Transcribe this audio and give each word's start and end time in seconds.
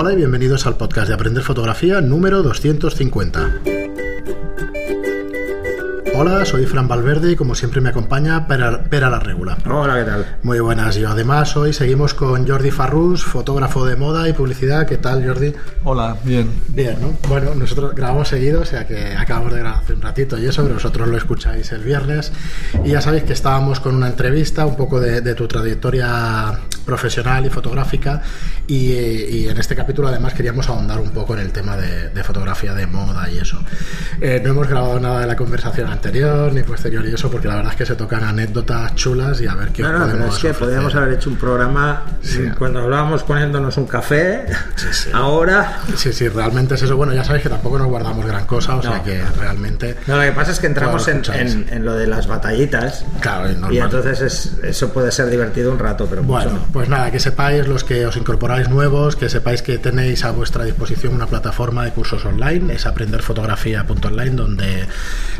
Hola 0.00 0.12
y 0.12 0.16
bienvenidos 0.16 0.64
al 0.64 0.76
podcast 0.76 1.08
de 1.08 1.14
Aprender 1.14 1.42
Fotografía 1.42 2.00
número 2.00 2.44
250. 2.44 3.62
Hola, 6.14 6.44
soy 6.44 6.66
Fran 6.66 6.86
Valverde 6.86 7.32
y 7.32 7.34
como 7.34 7.56
siempre 7.56 7.80
me 7.80 7.88
acompaña 7.88 8.46
Pera, 8.46 8.84
Pera 8.84 9.10
la 9.10 9.18
Regula. 9.18 9.58
Hola, 9.68 9.96
¿qué 9.96 10.04
tal? 10.08 10.36
Muy 10.44 10.60
buenas, 10.60 10.94
yo 10.94 11.08
además 11.08 11.56
hoy 11.56 11.72
seguimos 11.72 12.14
con 12.14 12.46
Jordi 12.46 12.70
Farrús, 12.70 13.24
fotógrafo 13.24 13.84
de 13.86 13.96
moda 13.96 14.28
y 14.28 14.34
publicidad. 14.34 14.86
¿Qué 14.86 14.98
tal, 14.98 15.26
Jordi? 15.26 15.52
Hola, 15.82 16.16
bien. 16.22 16.48
Bien, 16.68 16.96
¿no? 17.00 17.18
Bueno, 17.28 17.56
nosotros 17.56 17.92
grabamos 17.92 18.28
seguido, 18.28 18.60
o 18.60 18.64
sea 18.64 18.86
que 18.86 19.16
acabamos 19.16 19.52
de 19.52 19.58
grabar 19.58 19.82
hace 19.82 19.94
un 19.94 20.00
ratito 20.00 20.38
y 20.38 20.46
eso, 20.46 20.62
pero 20.62 20.74
vosotros 20.74 21.08
lo 21.08 21.16
escucháis 21.16 21.72
el 21.72 21.82
viernes. 21.82 22.30
Y 22.84 22.90
ya 22.90 23.00
sabéis 23.00 23.24
que 23.24 23.32
estábamos 23.32 23.80
con 23.80 23.96
una 23.96 24.06
entrevista, 24.06 24.64
un 24.64 24.76
poco 24.76 25.00
de, 25.00 25.22
de 25.22 25.34
tu 25.34 25.48
trayectoria 25.48 26.56
profesional 26.92 27.44
y 27.44 27.50
fotográfica 27.50 28.22
y, 28.66 28.92
y, 28.92 29.48
en 29.48 29.58
este 29.58 29.76
capítulo 29.76 30.08
además 30.08 30.32
queríamos 30.32 30.66
ahondar 30.70 30.98
un 31.00 31.10
poco 31.10 31.34
en 31.34 31.40
el 31.40 31.52
tema 31.52 31.76
de, 31.76 32.08
de 32.08 32.24
fotografía 32.24 32.72
de 32.72 32.86
moda 32.86 33.28
y 33.30 33.36
eso. 33.38 33.62
Eh, 34.22 34.40
no 34.42 34.50
hemos 34.52 34.66
grabado 34.68 34.98
nada 34.98 35.20
de 35.20 35.26
la 35.26 35.36
conversación 35.36 35.90
anterior 35.90 36.50
ni 36.52 36.62
posterior 36.62 37.04
y 37.06 37.12
eso 37.12 37.30
porque 37.30 37.46
la 37.46 37.56
verdad 37.56 37.72
es 37.72 37.76
que 37.78 37.84
se 37.86 37.94
tocan 37.94 38.24
anécdotas 38.24 38.94
chulas 38.94 39.38
y 39.42 39.46
a 39.46 39.54
ver 39.54 39.68
qué 39.68 39.82
no, 39.82 39.92
no, 39.92 39.98
podemos 40.06 40.36
es 40.36 40.42
que 40.42 40.54
podríamos 40.54 40.94
haber 40.94 41.12
hecho 41.12 41.28
un 41.28 41.36
programa 41.36 42.04
Sí. 42.22 42.48
cuando 42.58 42.80
hablábamos 42.80 43.22
poniéndonos 43.22 43.76
un 43.76 43.86
café. 43.86 44.46
sí. 44.90 45.10
Ahora. 45.12 45.80
Sí, 45.94 46.12
sí, 46.12 46.28
realmente 46.28 46.74
es 46.74 46.82
eso. 46.82 46.96
Bueno, 46.96 47.12
ya 47.12 47.22
sabéis 47.22 47.42
que 47.42 47.50
tampoco 47.50 47.78
nos 47.78 47.88
guardamos 47.88 48.24
gran 48.24 48.46
cosa, 48.46 48.76
o 48.76 48.82
sea 48.82 48.96
No. 48.98 49.04
que 49.04 49.22
realmente... 49.38 49.96
No, 50.06 50.16
lo 50.16 50.22
que 50.22 50.32
pasa 50.32 50.52
es 50.52 50.58
que 50.58 50.66
entramos 50.68 51.06
en, 51.08 51.22
en- 51.34 51.66
en 51.70 51.84
lo 51.84 51.94
de 51.94 52.06
las 52.06 52.26
batallitas. 52.26 53.04
Claro. 53.20 53.50
Y 53.70 53.78
entonces 53.78 54.20
es- 54.22 54.52
eso 54.64 54.90
puede 54.92 55.12
ser 55.12 55.28
divertido 55.28 55.70
un 55.72 55.78
rato, 55.78 56.06
pero 56.08 56.22
mucho 56.22 56.44
Bueno, 56.44 56.58
no. 56.66 56.72
Pues 56.78 56.88
nada, 56.88 57.10
que 57.10 57.18
sepáis 57.18 57.66
los 57.66 57.82
que 57.82 58.06
os 58.06 58.16
incorporáis 58.16 58.68
nuevos, 58.68 59.16
que 59.16 59.28
sepáis 59.28 59.62
que 59.62 59.78
tenéis 59.78 60.24
a 60.24 60.30
vuestra 60.30 60.62
disposición 60.62 61.12
una 61.12 61.26
plataforma 61.26 61.84
de 61.84 61.90
cursos 61.90 62.24
online, 62.24 62.72
es 62.72 62.86
aprenderfotografía.online, 62.86 64.36
donde 64.36 64.86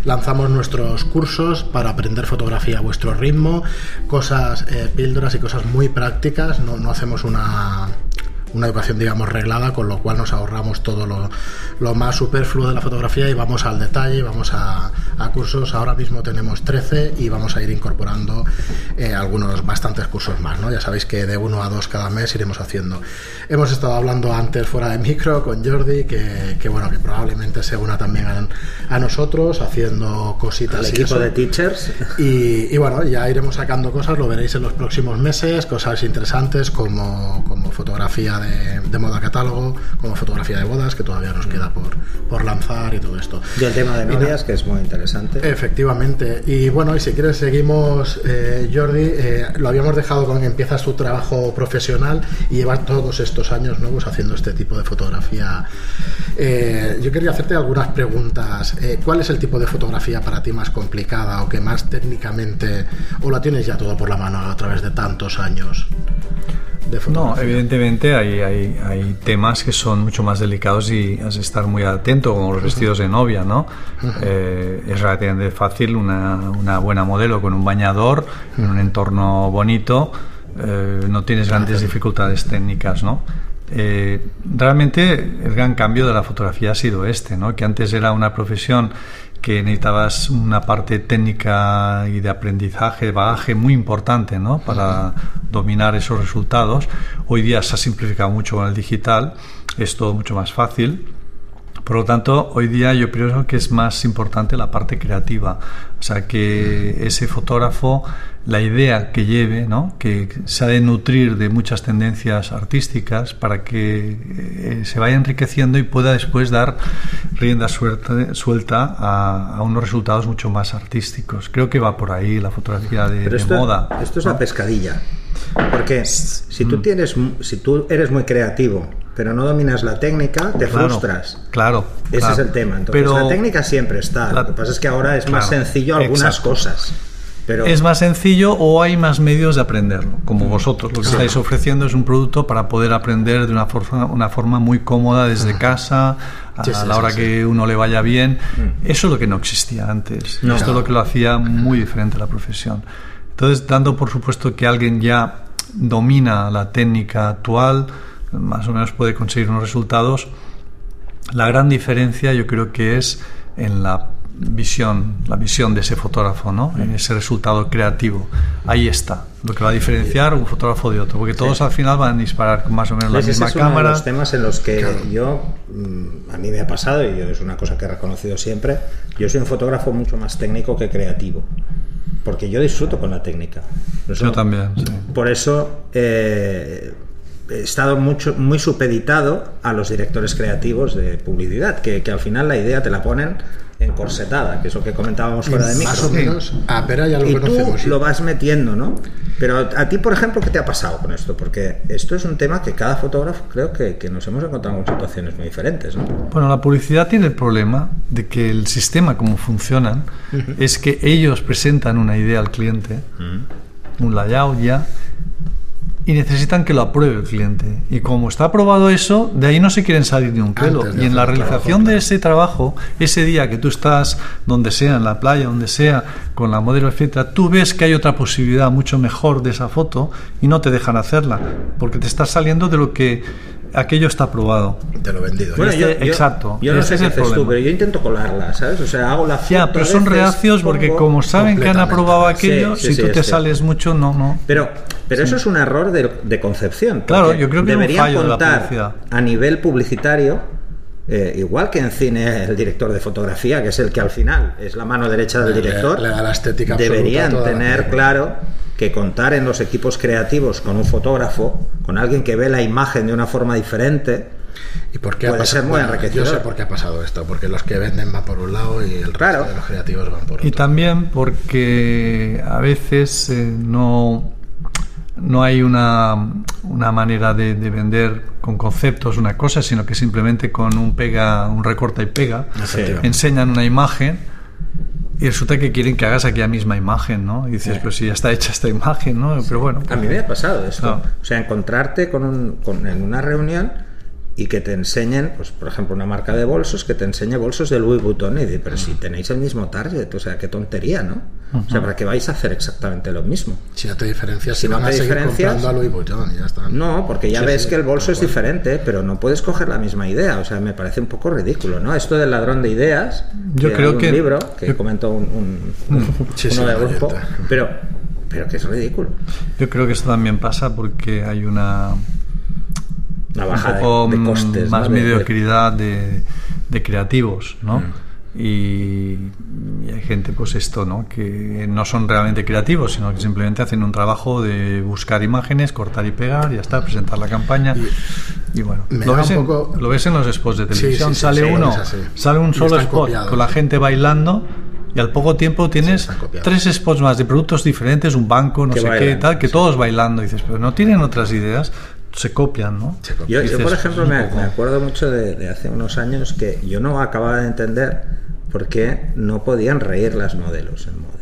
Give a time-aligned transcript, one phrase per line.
[0.04, 3.62] lanzamos nuestros cursos para aprender fotografía a vuestro ritmo,
[4.08, 7.86] cosas, eh, píldoras y cosas muy prácticas, no, no hacemos una
[8.54, 11.30] una educación digamos reglada con lo cual nos ahorramos todo lo,
[11.80, 15.94] lo más superfluo de la fotografía y vamos al detalle vamos a, a cursos ahora
[15.94, 18.44] mismo tenemos 13 y vamos a ir incorporando
[18.96, 20.70] eh, algunos bastantes cursos más ¿no?
[20.70, 23.00] ya sabéis que de uno a dos cada mes iremos haciendo
[23.48, 27.76] hemos estado hablando antes fuera de micro con Jordi que, que bueno que probablemente se
[27.76, 28.48] una también a,
[28.88, 31.18] a nosotros haciendo cositas El y equipo eso.
[31.18, 31.92] de teachers.
[32.18, 36.70] Y, y bueno, ya iremos sacando cosas, lo veréis en los próximos meses, cosas interesantes
[36.70, 41.72] como, como fotografía de, de moda catálogo, como fotografía de bodas, que todavía nos queda
[41.72, 41.96] por,
[42.28, 43.40] por lanzar y todo esto.
[43.60, 45.40] Y el tema de novias, que es muy interesante.
[45.48, 46.42] Efectivamente.
[46.46, 50.82] Y bueno, y si quieres seguimos, eh, Jordi, eh, lo habíamos dejado con que empiezas
[50.82, 55.64] tu trabajo profesional y llevas todos estos años nuevos haciendo este tipo de fotografía.
[56.36, 58.74] Eh, yo quería hacerte algunas preguntas.
[58.80, 62.86] Eh, ¿Cuál es el tipo de fotografía para ti más complicada o que más técnicamente,
[63.22, 65.88] o la tienes ya todo por la mano a través de tantos años
[66.90, 71.40] de No, evidentemente hay, hay, hay temas que son mucho más delicados y has de
[71.40, 73.66] estar muy atento, como los vestidos de novia, ¿no?
[74.22, 80.12] Eh, es relativamente fácil una, una buena modelo con un bañador en un entorno bonito,
[80.58, 83.22] eh, no tienes grandes dificultades técnicas, ¿no?
[83.70, 87.54] Eh, realmente el gran cambio de la fotografía ha sido este, ¿no?
[87.54, 88.90] que antes era una profesión
[89.40, 94.58] que necesitabas una parte técnica y de aprendizaje, de bagaje muy importante ¿no?
[94.58, 95.14] para
[95.50, 96.88] dominar esos resultados.
[97.26, 99.34] Hoy día se ha simplificado mucho con el digital,
[99.78, 101.14] es todo mucho más fácil.
[101.84, 105.58] Por lo tanto, hoy día yo creo que es más importante la parte creativa.
[105.98, 108.04] O sea, que ese fotógrafo,
[108.48, 109.94] la idea que lleve, ¿no?
[109.98, 115.76] que se ha de nutrir de muchas tendencias artísticas para que eh, se vaya enriqueciendo
[115.76, 116.78] y pueda después dar
[117.34, 121.50] rienda suelta, suelta a, a unos resultados mucho más artísticos.
[121.50, 123.88] Creo que va por ahí la fotografía de, Pero de esto, moda.
[124.02, 124.32] esto es ¿no?
[124.32, 125.02] la pescadilla.
[125.70, 126.68] Porque si Mm.
[126.68, 131.38] tú tienes, si tú eres muy creativo, pero no dominas la técnica, te Claro, frustras.
[131.50, 131.84] Claro.
[132.06, 132.32] Ese claro.
[132.32, 132.78] es el tema.
[132.78, 134.32] Entonces, Pero la técnica siempre está.
[134.32, 136.48] la- Lo que pasa es que ahora es más sencillo algunas exacto.
[136.50, 136.94] cosas.
[137.48, 140.92] Pero es más sencillo o hay más medios de aprenderlo, como vosotros.
[140.92, 144.58] Lo que estáis ofreciendo es un producto para poder aprender de una forma, una forma
[144.58, 146.18] muy cómoda desde casa,
[146.54, 147.16] a Sí, sí, la hora sí.
[147.16, 148.38] que uno le vaya bien.
[148.84, 150.40] Eso es lo que no existía antes.
[150.42, 150.56] No.
[150.56, 152.84] Esto es lo que lo hacía muy diferente la profesión.
[153.30, 157.86] Entonces, dando por supuesto que alguien ya domina la técnica actual,
[158.30, 160.28] más o menos puede conseguir unos resultados,
[161.32, 163.22] la gran diferencia yo creo que es
[163.56, 166.72] en la visión, la visión de ese fotógrafo, ¿no?
[166.78, 168.28] En ese resultado creativo.
[168.66, 171.98] Ahí está, lo que va a diferenciar un fotógrafo de otro, porque todos al final
[171.98, 173.88] van a disparar con más o menos la misma es uno cámara.
[173.88, 175.42] de los temas en los que yo,
[175.74, 178.78] mm, a mí me ha pasado, y yo es una cosa que he reconocido siempre,
[179.18, 181.42] yo soy un fotógrafo mucho más técnico que creativo.
[182.24, 183.62] Porque yo disfruto con la técnica.
[184.08, 184.84] Eso- Yo también, sí.
[185.14, 186.92] Por eso eh,
[187.48, 192.48] he estado mucho, muy supeditado a los directores creativos de publicidad, que, que al final
[192.48, 193.38] la idea te la ponen
[193.80, 195.90] encorsetada, que es lo que comentábamos fuera de micro.
[195.90, 197.86] Más o menos, a Pera ya lo y tú conocemos.
[197.86, 198.96] lo vas metiendo, ¿no?
[199.38, 201.36] Pero a ti, por ejemplo, ¿qué te ha pasado con esto?
[201.36, 204.84] Porque esto es un tema que cada fotógrafo creo que, que nos hemos encontrado en
[204.84, 206.02] situaciones muy diferentes, ¿no?
[206.02, 210.04] Bueno, la publicidad tiene el problema de que el sistema como funcionan
[210.58, 212.98] es que ellos presentan una idea al cliente,
[214.00, 214.86] un layout ya,
[216.08, 217.66] y necesitan que lo apruebe el cliente.
[217.90, 220.82] Y como está aprobado eso, de ahí no se quieren salir ni un pelo.
[220.98, 224.16] Y en la realización trabajo, de ese trabajo, ese día que tú estás
[224.46, 227.92] donde sea, en la playa, donde sea, con la modelo, etcétera, tú ves que hay
[227.92, 230.10] otra posibilidad mucho mejor de esa foto
[230.40, 231.40] y no te dejan hacerla,
[231.78, 233.22] porque te estás saliendo de lo que
[233.74, 234.78] aquello está probado.
[235.02, 235.54] De lo vendido.
[235.56, 238.52] Bueno, Este- yo- exacto, Yo no sé es qué haces tú, pero yo intento colarla,
[238.54, 238.80] ¿sabes?
[238.80, 239.50] O sea, hago la foto.
[239.54, 242.94] Ya, pero son veces, reacios porque como saben que han aprobado aquello, Sí, sí, si
[242.94, 243.30] sí, tú te cierto.
[243.30, 244.38] sales mucho, no, no.
[244.46, 244.68] Pero,
[245.08, 247.02] pero eso es un error de, de concepción.
[247.06, 250.40] Claro, yo creo que es un deberían fallo de la contar a nivel publicitario,
[251.10, 254.54] eh, igual que en cine el director de fotografía, que es el que al final
[254.60, 258.34] es la mano derecha del Le- director, le da la estética deberían tener claro
[258.78, 263.06] que contar en los equipos creativos con un fotógrafo, con alguien que ve la imagen
[263.08, 264.30] de una forma diferente,
[264.92, 265.60] ¿Y por qué Puede ha pasado?
[265.60, 266.26] ser muy Bueno, enriquecedor.
[266.26, 268.84] Yo sé por qué ha pasado esto, porque los que venden van por un lado
[268.84, 269.44] y el resto Claro.
[269.44, 270.48] de los creativos van por otro.
[270.48, 274.32] Y también porque a veces eh, no,
[275.16, 276.14] no hay una,
[276.62, 281.48] una manera de, de vender con conceptos una cosa, sino que simplemente con un pega,
[281.48, 282.46] un recorta y pega,
[283.02, 284.18] enseñan una imagen
[285.20, 287.48] y resulta que quieren que hagas aquella misma imagen, ¿no?
[287.48, 289.38] Y dices, pero si ya está hecha esta imagen, ¿no?
[289.46, 289.82] Pero bueno.
[289.90, 291.02] A mí me ha pasado esto.
[291.20, 293.72] O sea, encontrarte con un- con- en una reunión
[294.40, 297.70] y que te enseñen, pues por ejemplo, una marca de bolsos que te enseñe bolsos
[297.70, 301.02] de Louis Vuitton y de, pero si tenéis el mismo target, o sea, qué tontería,
[301.02, 301.20] ¿no?
[301.66, 303.58] O sea, ¿para qué vais a hacer exactamente lo mismo?
[303.74, 305.90] Si no te diferencias, Si si no van te a seguir diferencias- comprando a Louis
[305.90, 306.68] Vuitton y ya está.
[306.68, 309.68] No, porque ya Sí, ves sí, que el bolso es diferente, pero no puedes coger
[309.68, 310.38] la misma idea.
[310.38, 311.92] O sea, me parece un poco ridículo, ¿no?
[311.96, 313.24] Esto del ladrón de ideas.
[313.56, 316.60] Yo que creo hay un que- libro que yo- comentó un, un- un- Sí, sí,
[316.60, 317.12] uno un grupo,
[317.48, 317.68] pero,
[318.28, 319.08] pero que es ridículo.
[319.58, 321.94] Yo creo que esto también pasa porque hay una
[323.38, 324.70] Una un baja poco de, costes.
[324.70, 324.94] más ¿no?
[324.94, 326.22] De- de- mediocridad de,
[326.68, 327.80] de creativos, ¿no?
[327.80, 327.92] Mm.
[328.40, 329.18] Y,
[329.86, 331.06] y hay gente, pues esto, ¿no?
[331.08, 336.06] Que no son realmente creativos, sino que simplemente hacen un trabajo de buscar imágenes, cortar
[336.06, 337.74] y pegar, y ya está, presentar la campaña.
[338.54, 341.14] Y, bueno, lo ves, un en, poco- lo ves en los spots de televisión, sí,
[341.16, 341.72] sí, sale sí, uno,
[342.14, 343.28] sale un solo spot copiados.
[343.30, 344.46] con la gente bailando.
[344.94, 346.08] Y al poco tiempo tienes
[346.42, 349.48] tres spots más de productos diferentes, un banco, no Que sé qué, bailan, tal, que
[349.48, 350.22] todos bailando.
[350.22, 351.72] Y dices, pero no tienen otras ideas,
[352.18, 352.98] se copian, ¿no?
[353.02, 353.14] Se.
[353.26, 357.00] Yo, por ejemplo, me, me acuerdo mucho de, de hace unos años que yo no
[357.00, 358.02] acababa de entender
[358.50, 361.12] por qué no podían reír las modelos en moda.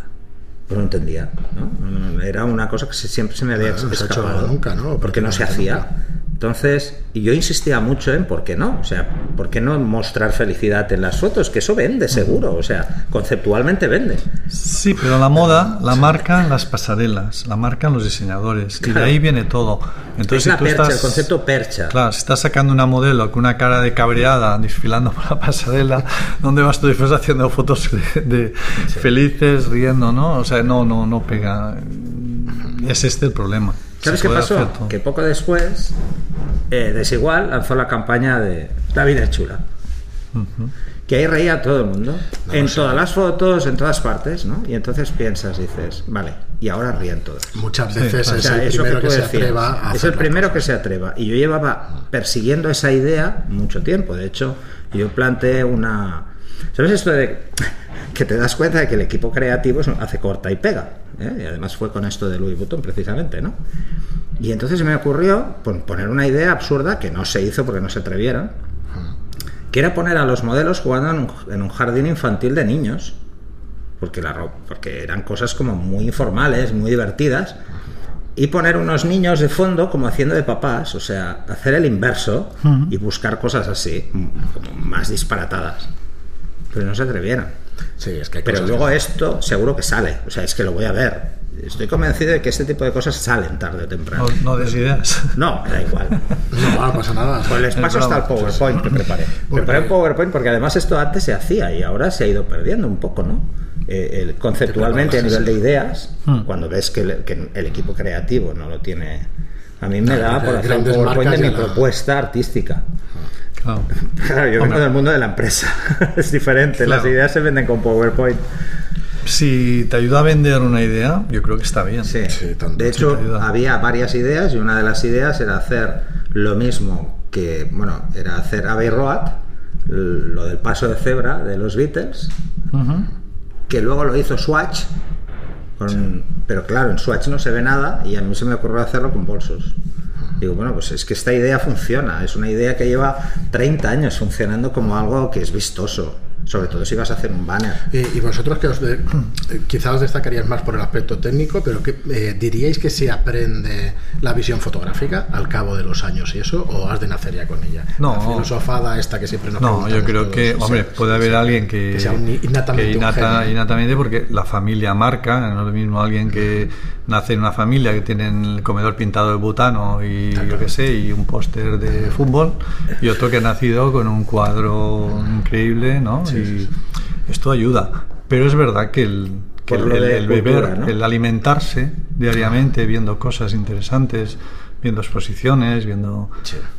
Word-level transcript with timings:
Pues 0.67 0.79
no 0.79 0.83
entendía, 0.85 1.29
¿no? 1.55 2.21
Era 2.23 2.45
una 2.45 2.69
cosa 2.69 2.89
que 2.89 2.95
siempre 2.95 3.37
se 3.37 3.45
me 3.45 3.55
había 3.55 3.73
Claro, 3.73 3.89
no 3.89 3.95
se 3.95 4.03
ha 4.03 4.07
hecho 4.07 4.21
escapado. 4.21 4.47
nunca, 4.49 4.75
¿no? 4.75 4.99
Porque 4.99 5.21
no 5.21 5.31
se 5.31 5.45
hacía. 5.45 5.75
Nunca. 5.77 5.97
Entonces, 6.37 6.99
y 7.15 7.23
yo 7.23 7.33
insistía 7.33 7.81
mucho 7.81 8.13
en 8.13 8.27
por 8.27 8.45
qué 8.45 8.57
no, 8.57 8.79
o 8.79 8.85
sea, 8.85 9.09
por 9.39 9.49
qué 9.49 9.63
no 9.63 9.79
mostrar 9.79 10.33
felicidad 10.33 10.93
en 10.93 11.01
las 11.01 11.19
fotos, 11.19 11.49
que 11.49 11.61
eso 11.61 11.75
vende 11.75 12.09
seguro, 12.09 12.55
o 12.55 12.63
sea, 12.63 13.07
conceptualmente 13.09 13.89
vende. 13.89 14.19
Sí, 14.47 14.93
pero 14.93 15.19
la 15.19 15.31
moda 15.31 15.79
la 15.81 15.95
marcan 15.95 16.51
las 16.51 16.67
pasarelas, 16.67 17.47
la 17.47 17.57
marcan 17.57 17.95
los 17.95 18.05
diseñadores 18.05 18.83
y 18.87 18.91
de 18.91 19.03
ahí 19.03 19.19
viene 19.19 19.45
todo. 19.45 19.81
Entonces, 20.19 20.37
es 20.37 20.43
si 20.43 20.49
la 20.51 20.59
tú 20.59 20.65
percha, 20.65 20.83
estás, 20.83 20.95
el 20.97 21.01
concepto 21.01 21.43
percha. 21.47 21.89
Claro, 21.89 22.13
si 22.13 22.19
estás 22.19 22.41
sacando 22.41 22.71
una 22.71 22.85
modelo 22.85 23.33
con 23.33 23.39
una 23.47 23.57
cara 23.57 23.81
de 23.81 23.95
cabreada 23.95 24.59
desfilando 24.59 25.13
por 25.13 25.31
la 25.31 25.41
pasarela, 25.41 26.05
¿dónde 26.41 26.61
vas 26.61 26.79
tú 26.79 26.87
después 26.89 27.13
haciendo 27.13 27.49
fotos 27.49 27.89
de, 28.15 28.21
de 28.21 28.53
felices, 28.89 29.69
riendo, 29.69 30.13
no? 30.13 30.35
O 30.35 30.45
sea, 30.45 30.63
no, 30.63 30.85
no, 30.85 31.07
no 31.07 31.23
pega. 31.23 31.79
Es 32.87 33.05
este 33.05 33.25
el 33.25 33.33
problema. 33.33 33.73
¿Sabes 34.07 34.23
qué 34.23 34.29
pasó? 34.29 34.71
Que 34.89 34.99
poco 35.01 35.23
después, 35.23 35.93
eh, 36.71 36.93
Desigual 36.95 37.51
lanzó 37.51 37.75
la 37.75 37.87
campaña 37.87 38.41
de 38.41 38.71
La 38.95 39.05
vida 39.05 39.25
es 39.25 39.31
chula. 39.31 39.61
Que 41.07 41.17
ahí 41.17 41.27
reía 41.29 41.63
todo 41.63 41.81
el 41.81 41.87
mundo. 41.87 42.19
No 42.47 42.53
en 42.53 42.69
sé. 42.69 42.75
todas 42.77 42.95
las 42.95 43.13
fotos, 43.15 43.67
en 43.67 43.77
todas 43.77 44.01
partes, 44.01 44.45
¿no? 44.45 44.63
Y 44.67 44.75
entonces 44.75 45.11
piensas, 45.13 45.57
dices, 45.57 46.03
vale, 46.09 46.35
y 46.61 46.69
ahora 46.69 46.93
ríen 46.93 47.21
todos. 47.21 47.43
Muchas 47.55 47.95
Sí, 47.95 48.01
veces 48.01 48.27
es 48.27 48.33
O 48.33 48.43
sea, 48.43 48.57
el 48.63 48.69
eso 48.69 48.83
primero 48.83 49.01
que, 49.01 49.07
tú 49.07 49.13
se 49.13 49.21
decías. 49.23 49.43
atreva 49.43 49.73
a 49.89 49.91
Es 49.93 49.97
hacer 49.99 50.13
el 50.13 50.19
primero 50.19 50.53
que 50.53 50.61
se 50.61 50.73
atreva. 50.73 51.15
Y 51.17 51.27
yo 51.29 51.37
llevaba 51.37 52.07
persiguiendo 52.11 52.69
esa 52.71 52.91
idea 52.91 53.45
mucho 53.49 53.83
tiempo. 53.83 54.17
De 54.17 54.27
hecho, 54.27 54.57
yo 54.93 55.09
planteé 55.09 55.63
una. 55.63 56.25
¿Sabes 56.77 56.91
esto 56.91 57.11
de 57.13 57.39
que 58.17 58.25
te 58.25 58.37
das 58.37 58.57
cuenta 58.57 58.79
de 58.81 58.89
que 58.89 58.95
el 58.95 59.01
equipo 59.03 59.31
creativo 59.31 59.81
hace 60.01 60.19
corta 60.19 60.51
y 60.51 60.57
pega? 60.57 60.91
¿eh? 61.21 61.39
Y 61.41 61.45
además 61.47 61.77
fue 61.77 61.91
con 61.93 62.05
esto 62.05 62.29
de 62.29 62.39
Louis 62.39 62.57
Vuitton, 62.59 62.83
precisamente, 62.83 63.41
¿no? 63.43 63.55
Y 64.41 64.53
entonces 64.53 64.83
me 64.83 64.95
ocurrió 64.95 65.57
pon- 65.63 65.83
poner 65.83 66.09
una 66.09 66.27
idea 66.27 66.53
absurda 66.53 66.99
que 66.99 67.11
no 67.11 67.25
se 67.25 67.43
hizo 67.43 67.65
porque 67.65 67.81
no 67.81 67.89
se 67.89 68.01
atrevieron, 68.01 68.51
que 69.71 69.81
era 69.81 69.95
poner 69.95 70.17
a 70.17 70.25
los 70.25 70.45
modelos 70.45 70.81
jugando 70.81 71.35
en 71.51 71.63
un, 71.63 71.69
jardín 71.69 72.07
infantil 72.07 72.55
de 72.55 72.65
niños 72.65 73.15
porque, 74.01 74.21
la, 74.23 74.49
porque 74.69 75.03
eran 75.03 75.23
cosas 75.23 75.55
como 75.55 75.75
muy 75.75 76.05
informales, 76.05 76.73
muy 76.73 76.91
divertidas, 76.91 77.57
y 78.39 78.49
poner 78.49 78.77
unos 78.77 79.07
niños 79.07 79.41
de 79.41 79.49
fondo 79.49 79.89
como 79.91 80.07
haciendo 80.07 80.35
de 80.35 80.43
papás, 80.43 80.95
o 80.95 81.01
sea, 81.01 81.45
hacer 81.49 81.73
el 81.75 81.87
inverso 81.87 82.51
y 82.91 82.99
buscar 82.99 83.39
cosas 83.41 83.67
así, 83.69 84.11
como 84.13 84.73
más 84.79 85.09
disparatadas. 85.09 85.89
Pero 86.75 86.85
no 86.85 86.95
se 86.95 87.03
atrevieron. 87.05 87.47
Sí, 87.97 88.11
es 88.11 88.31
que 88.31 88.41
Pero 88.41 88.67
luego 88.67 88.87
que- 88.89 88.97
esto 88.97 89.41
seguro 89.43 89.75
que 89.77 89.83
sale, 89.83 90.19
o 90.27 90.31
sea, 90.31 90.45
es 90.45 90.55
que 90.55 90.63
lo 90.65 90.73
voy 90.73 90.85
a 90.85 90.93
ver. 90.93 91.37
Estoy 91.65 91.87
convencido 91.87 92.33
de 92.33 92.43
que 92.43 92.51
este 92.51 92.67
tipo 92.67 92.85
de 92.85 92.93
cosas 92.93 93.17
salen 93.17 93.59
tarde 93.59 93.85
o 93.85 93.89
temprano. 93.89 94.27
No, 94.43 94.53
no 94.53 94.57
des 94.59 94.75
ideas. 94.75 95.23
No, 95.37 95.65
da 95.67 95.81
igual. 95.81 96.07
No, 96.51 96.87
no 96.87 96.93
pasa 96.93 97.15
nada. 97.15 97.43
Pues 97.49 97.61
les 97.63 97.75
Es 97.75 97.81
paso 97.81 97.99
hasta 97.99 98.19
el. 98.19 98.23
PowerPoint 98.25 98.83
que 98.83 98.91
preparé. 98.91 99.25
Porque- 99.49 99.63
Preparé 99.63 99.79
un 99.81 99.89
PowerPoint 99.89 100.33
porque 100.33 100.49
además 100.51 100.77
esto 100.77 100.99
antes 100.99 101.23
se 101.25 101.33
hacía 101.33 101.73
y 101.73 101.83
ahora 101.83 102.11
se 102.11 102.25
ha 102.25 102.27
ido 102.27 102.45
perdiendo 102.45 102.87
un 102.87 102.99
poco, 102.99 103.23
¿no? 103.23 103.41
Eh, 103.89 104.21
el- 104.23 104.35
conceptualmente 104.35 105.19
a 105.19 105.23
nivel 105.23 105.45
de 105.47 105.53
ideas, 105.53 106.11
Hmm. 106.27 106.41
cuando 106.45 106.69
ves 106.69 106.91
que 106.91 107.01
el, 107.01 107.17
que 107.25 107.49
el 107.55 107.67
equipo 107.67 107.95
creativo 107.95 108.53
no 108.53 108.69
lo 108.69 108.81
tiene... 108.81 109.27
A 109.81 109.89
mí 109.89 110.01
me 110.03 110.19
da 110.19 110.43
por 110.43 110.57
hacer 110.57 110.77
un 110.79 110.85
PowerPoint 110.85 111.31
de 111.31 111.39
mi 111.39 111.51
la- 111.51 111.57
propuesta 111.57 112.19
artística. 112.19 112.83
Claro. 113.67 113.83
Claro, 114.27 114.51
yo 114.53 114.63
vengo 114.63 114.79
del 114.81 114.91
mundo 114.91 115.11
de 115.11 115.19
la 115.19 115.27
empresa. 115.27 115.73
es 116.17 116.33
diferente. 116.33 116.87
Las 116.87 117.05
ideas 117.05 117.33
se 117.33 117.41
venden 117.41 117.67
con 117.67 117.83
PowerPoint. 117.83 118.39
Si 119.25 119.87
te 119.91 119.97
ayuda 119.97 120.21
a 120.21 120.23
vender 120.23 120.61
una 120.63 120.81
idea, 120.83 121.25
yo 121.31 121.43
creo 121.43 121.57
que 121.57 121.65
está 121.65 121.83
bien. 121.83 122.05
Sí. 122.05 122.23
Sí, 122.29 122.55
tanto. 122.55 122.83
de 122.83 122.93
Sí, 122.93 122.99
hecho, 122.99 123.39
había 123.41 123.77
varias 123.79 124.15
ideas 124.15 124.55
y 124.55 124.57
una 124.59 124.77
de 124.77 124.85
las 124.85 125.03
ideas 125.05 125.41
era 125.41 125.57
hacer 125.57 126.03
lo 126.31 126.55
mismo 126.55 127.19
que, 127.33 127.69
bueno, 127.73 128.03
era 128.15 128.37
hacer 128.37 128.67
Abbey 128.69 128.89
Road, 128.89 129.29
lo 129.89 130.47
del 130.47 130.59
paso 130.59 130.89
de 130.89 130.95
cebra 130.97 131.39
de 131.43 131.59
los 131.59 131.75
Beatles, 131.77 132.29
que 133.69 133.83
luego 133.83 134.05
lo 134.05 134.17
hizo 134.17 134.39
Swatch, 134.39 134.83
con- 135.79 136.23
pero 136.47 136.65
claro, 136.67 136.91
en 136.91 136.99
Swatch 136.99 137.27
no 137.29 137.39
se 137.41 137.51
ve 137.51 137.63
nada 137.63 138.03
y 138.05 138.15
a 138.17 138.23
mí 138.23 138.35
se 138.35 138.45
me 138.45 138.55
ocurrió 138.55 138.79
hacerlo 138.81 139.13
con 139.13 139.27
bolsos. 139.27 139.75
Digo, 140.39 140.55
bueno, 140.55 140.75
pues 140.75 140.93
es 140.93 141.05
que 141.05 141.15
esta 141.15 141.33
idea 141.33 141.59
funciona, 141.59 142.23
es 142.25 142.37
una 142.37 142.51
idea 142.51 142.77
que 142.77 142.87
lleva 142.87 143.19
30 143.51 143.89
años 143.89 144.19
funcionando 144.19 144.73
como 144.73 144.97
algo 144.97 145.31
que 145.31 145.41
es 145.41 145.53
vistoso. 145.53 146.17
Sobre 146.47 146.69
todo 146.69 146.85
si 146.85 146.95
vas 146.95 147.11
a 147.11 147.15
hacer 147.15 147.33
un 147.33 147.47
banner. 147.47 147.75
Y, 147.93 148.21
vosotros 148.21 148.59
que 148.59 148.69
os 148.69 148.81
de, 148.81 149.01
quizá 149.67 149.93
os 149.93 150.01
destacaríais 150.01 150.47
más 150.47 150.63
por 150.63 150.77
el 150.77 150.81
aspecto 150.81 151.19
técnico, 151.19 151.61
pero 151.63 151.83
que 151.83 151.97
eh, 152.09 152.37
diríais 152.39 152.79
que 152.79 152.89
se 152.89 153.11
aprende 153.11 153.93
la 154.23 154.33
visión 154.33 154.61
fotográfica 154.61 155.27
al 155.33 155.49
cabo 155.49 155.77
de 155.77 155.83
los 155.83 156.05
años 156.05 156.35
y 156.35 156.39
eso, 156.39 156.63
o 156.63 156.89
has 156.89 157.01
de 157.01 157.09
nacer 157.09 157.35
ya 157.35 157.47
con 157.47 157.63
ella. 157.65 157.85
No, 157.99 158.15
la 158.15 158.21
filosofada 158.21 158.99
esta 158.99 159.19
que 159.19 159.27
siempre 159.27 159.51
nos 159.51 159.61
No, 159.61 159.89
yo 159.89 160.05
creo 160.05 160.31
que, 160.31 160.57
hombre, 160.59 160.85
puede 160.85 161.15
haber 161.15 161.35
alguien 161.35 161.67
que, 161.67 161.93
que 161.95 162.01
sea 162.01 162.15
innatamente, 162.15 162.93
que 162.93 162.97
innata, 162.97 163.49
innatamente, 163.49 163.97
porque 163.97 164.27
la 164.31 164.45
familia 164.45 164.95
marca, 164.95 165.41
no 165.41 165.61
es 165.61 165.67
lo 165.67 165.73
mismo 165.73 166.01
alguien 166.01 166.31
que 166.31 166.69
nace 167.07 167.35
en 167.35 167.41
una 167.41 167.53
familia 167.53 167.93
que 167.93 168.01
tiene 168.01 168.29
el 168.29 168.63
comedor 168.63 168.97
pintado 168.97 169.31
de 169.31 169.37
butano 169.37 170.05
y 170.05 170.33
yo 170.33 170.59
qué 170.59 170.69
sé, 170.69 170.93
y 170.95 171.13
un 171.13 171.25
póster 171.25 171.79
de 171.79 172.11
fútbol, 172.11 172.55
y 173.01 173.09
otro 173.09 173.31
que 173.31 173.39
ha 173.39 173.41
nacido 173.41 173.93
con 173.93 174.09
un 174.09 174.25
cuadro 174.25 175.25
increíble, 175.39 176.01
¿no? 176.01 176.25
Y 176.37 176.69
esto 177.29 177.51
ayuda. 177.51 178.07
Pero 178.29 178.47
es 178.47 178.55
verdad 178.55 178.91
que 178.91 179.03
el, 179.03 179.41
el, 179.69 180.27
beber, 180.27 180.85
el 180.89 181.03
alimentarse 181.03 181.93
diariamente, 182.17 182.87
viendo 182.87 183.19
cosas 183.19 183.53
interesantes, 183.53 184.39
viendo 184.83 185.01
exposiciones, 185.01 185.87
viendo 185.87 186.31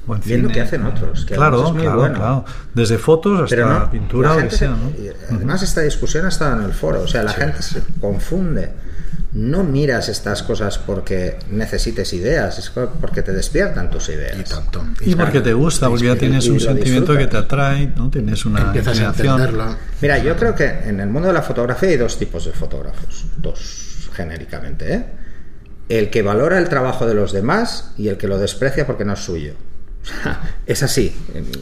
buen 0.05 0.21
cine. 0.21 0.35
Viendo 0.35 0.53
que 0.53 0.61
hacen 0.61 0.85
otros. 0.85 1.25
claro, 1.25 1.73
claro, 1.73 2.13
claro. 2.13 2.45
Desde 2.73 2.97
fotos 2.97 3.51
hasta 3.51 3.91
pintura. 3.91 4.35
además, 5.29 5.63
esta 5.63 5.81
discusión 5.81 6.25
ha 6.25 6.29
estado 6.29 6.59
en 6.59 6.65
el 6.65 6.73
foro. 6.73 7.01
O 7.01 7.07
sea, 7.07 7.23
la 7.23 7.33
gente 7.33 7.61
se 7.61 7.81
confunde 7.99 8.71
no 9.37 9.63
miras 9.63 10.09
estas 10.09 10.41
cosas 10.41 10.79
porque 10.79 11.37
necesites 11.51 12.11
ideas, 12.13 12.57
es 12.57 12.71
porque 12.71 13.21
te 13.21 13.31
despiertan 13.31 13.89
tus 13.91 14.09
ideas. 14.09 14.35
Y 14.39 14.43
tanto. 14.43 14.83
Y, 15.01 15.13
porque 15.13 15.41
te 15.41 15.53
gusta, 15.53 15.87
porque 15.89 16.07
ya 16.07 16.15
tienes 16.15 16.47
un 16.47 16.59
sentimiento 16.59 17.15
que 17.15 17.27
te 17.27 17.37
atrae, 17.37 17.93
¿no? 17.95 18.09
Tienes 18.09 18.45
una 18.45 18.61
Empiezas 18.61 18.99
a 18.99 19.05
entenderlo. 19.05 19.75
Mira, 20.01 20.17
yo 20.17 20.35
creo 20.35 20.55
que 20.55 20.65
en 20.65 20.99
el 20.99 21.09
mundo 21.09 21.27
de 21.27 21.35
la 21.35 21.43
fotografía 21.43 21.89
hay 21.89 21.97
dos 21.97 22.17
tipos 22.17 22.45
de 22.45 22.51
fotógrafos, 22.51 23.25
dos 23.37 24.09
genéricamente, 24.13 24.93
¿eh? 24.93 25.05
El 25.87 26.09
que 26.09 26.23
valora 26.23 26.57
el 26.57 26.67
trabajo 26.67 27.05
de 27.05 27.13
los 27.13 27.31
demás 27.31 27.93
y 27.95 28.07
el 28.07 28.17
que 28.17 28.27
lo 28.27 28.39
desprecia 28.39 28.87
porque 28.87 29.05
no 29.05 29.13
es 29.13 29.19
suyo. 29.19 29.53
es 30.65 30.83
así. 30.83 31.15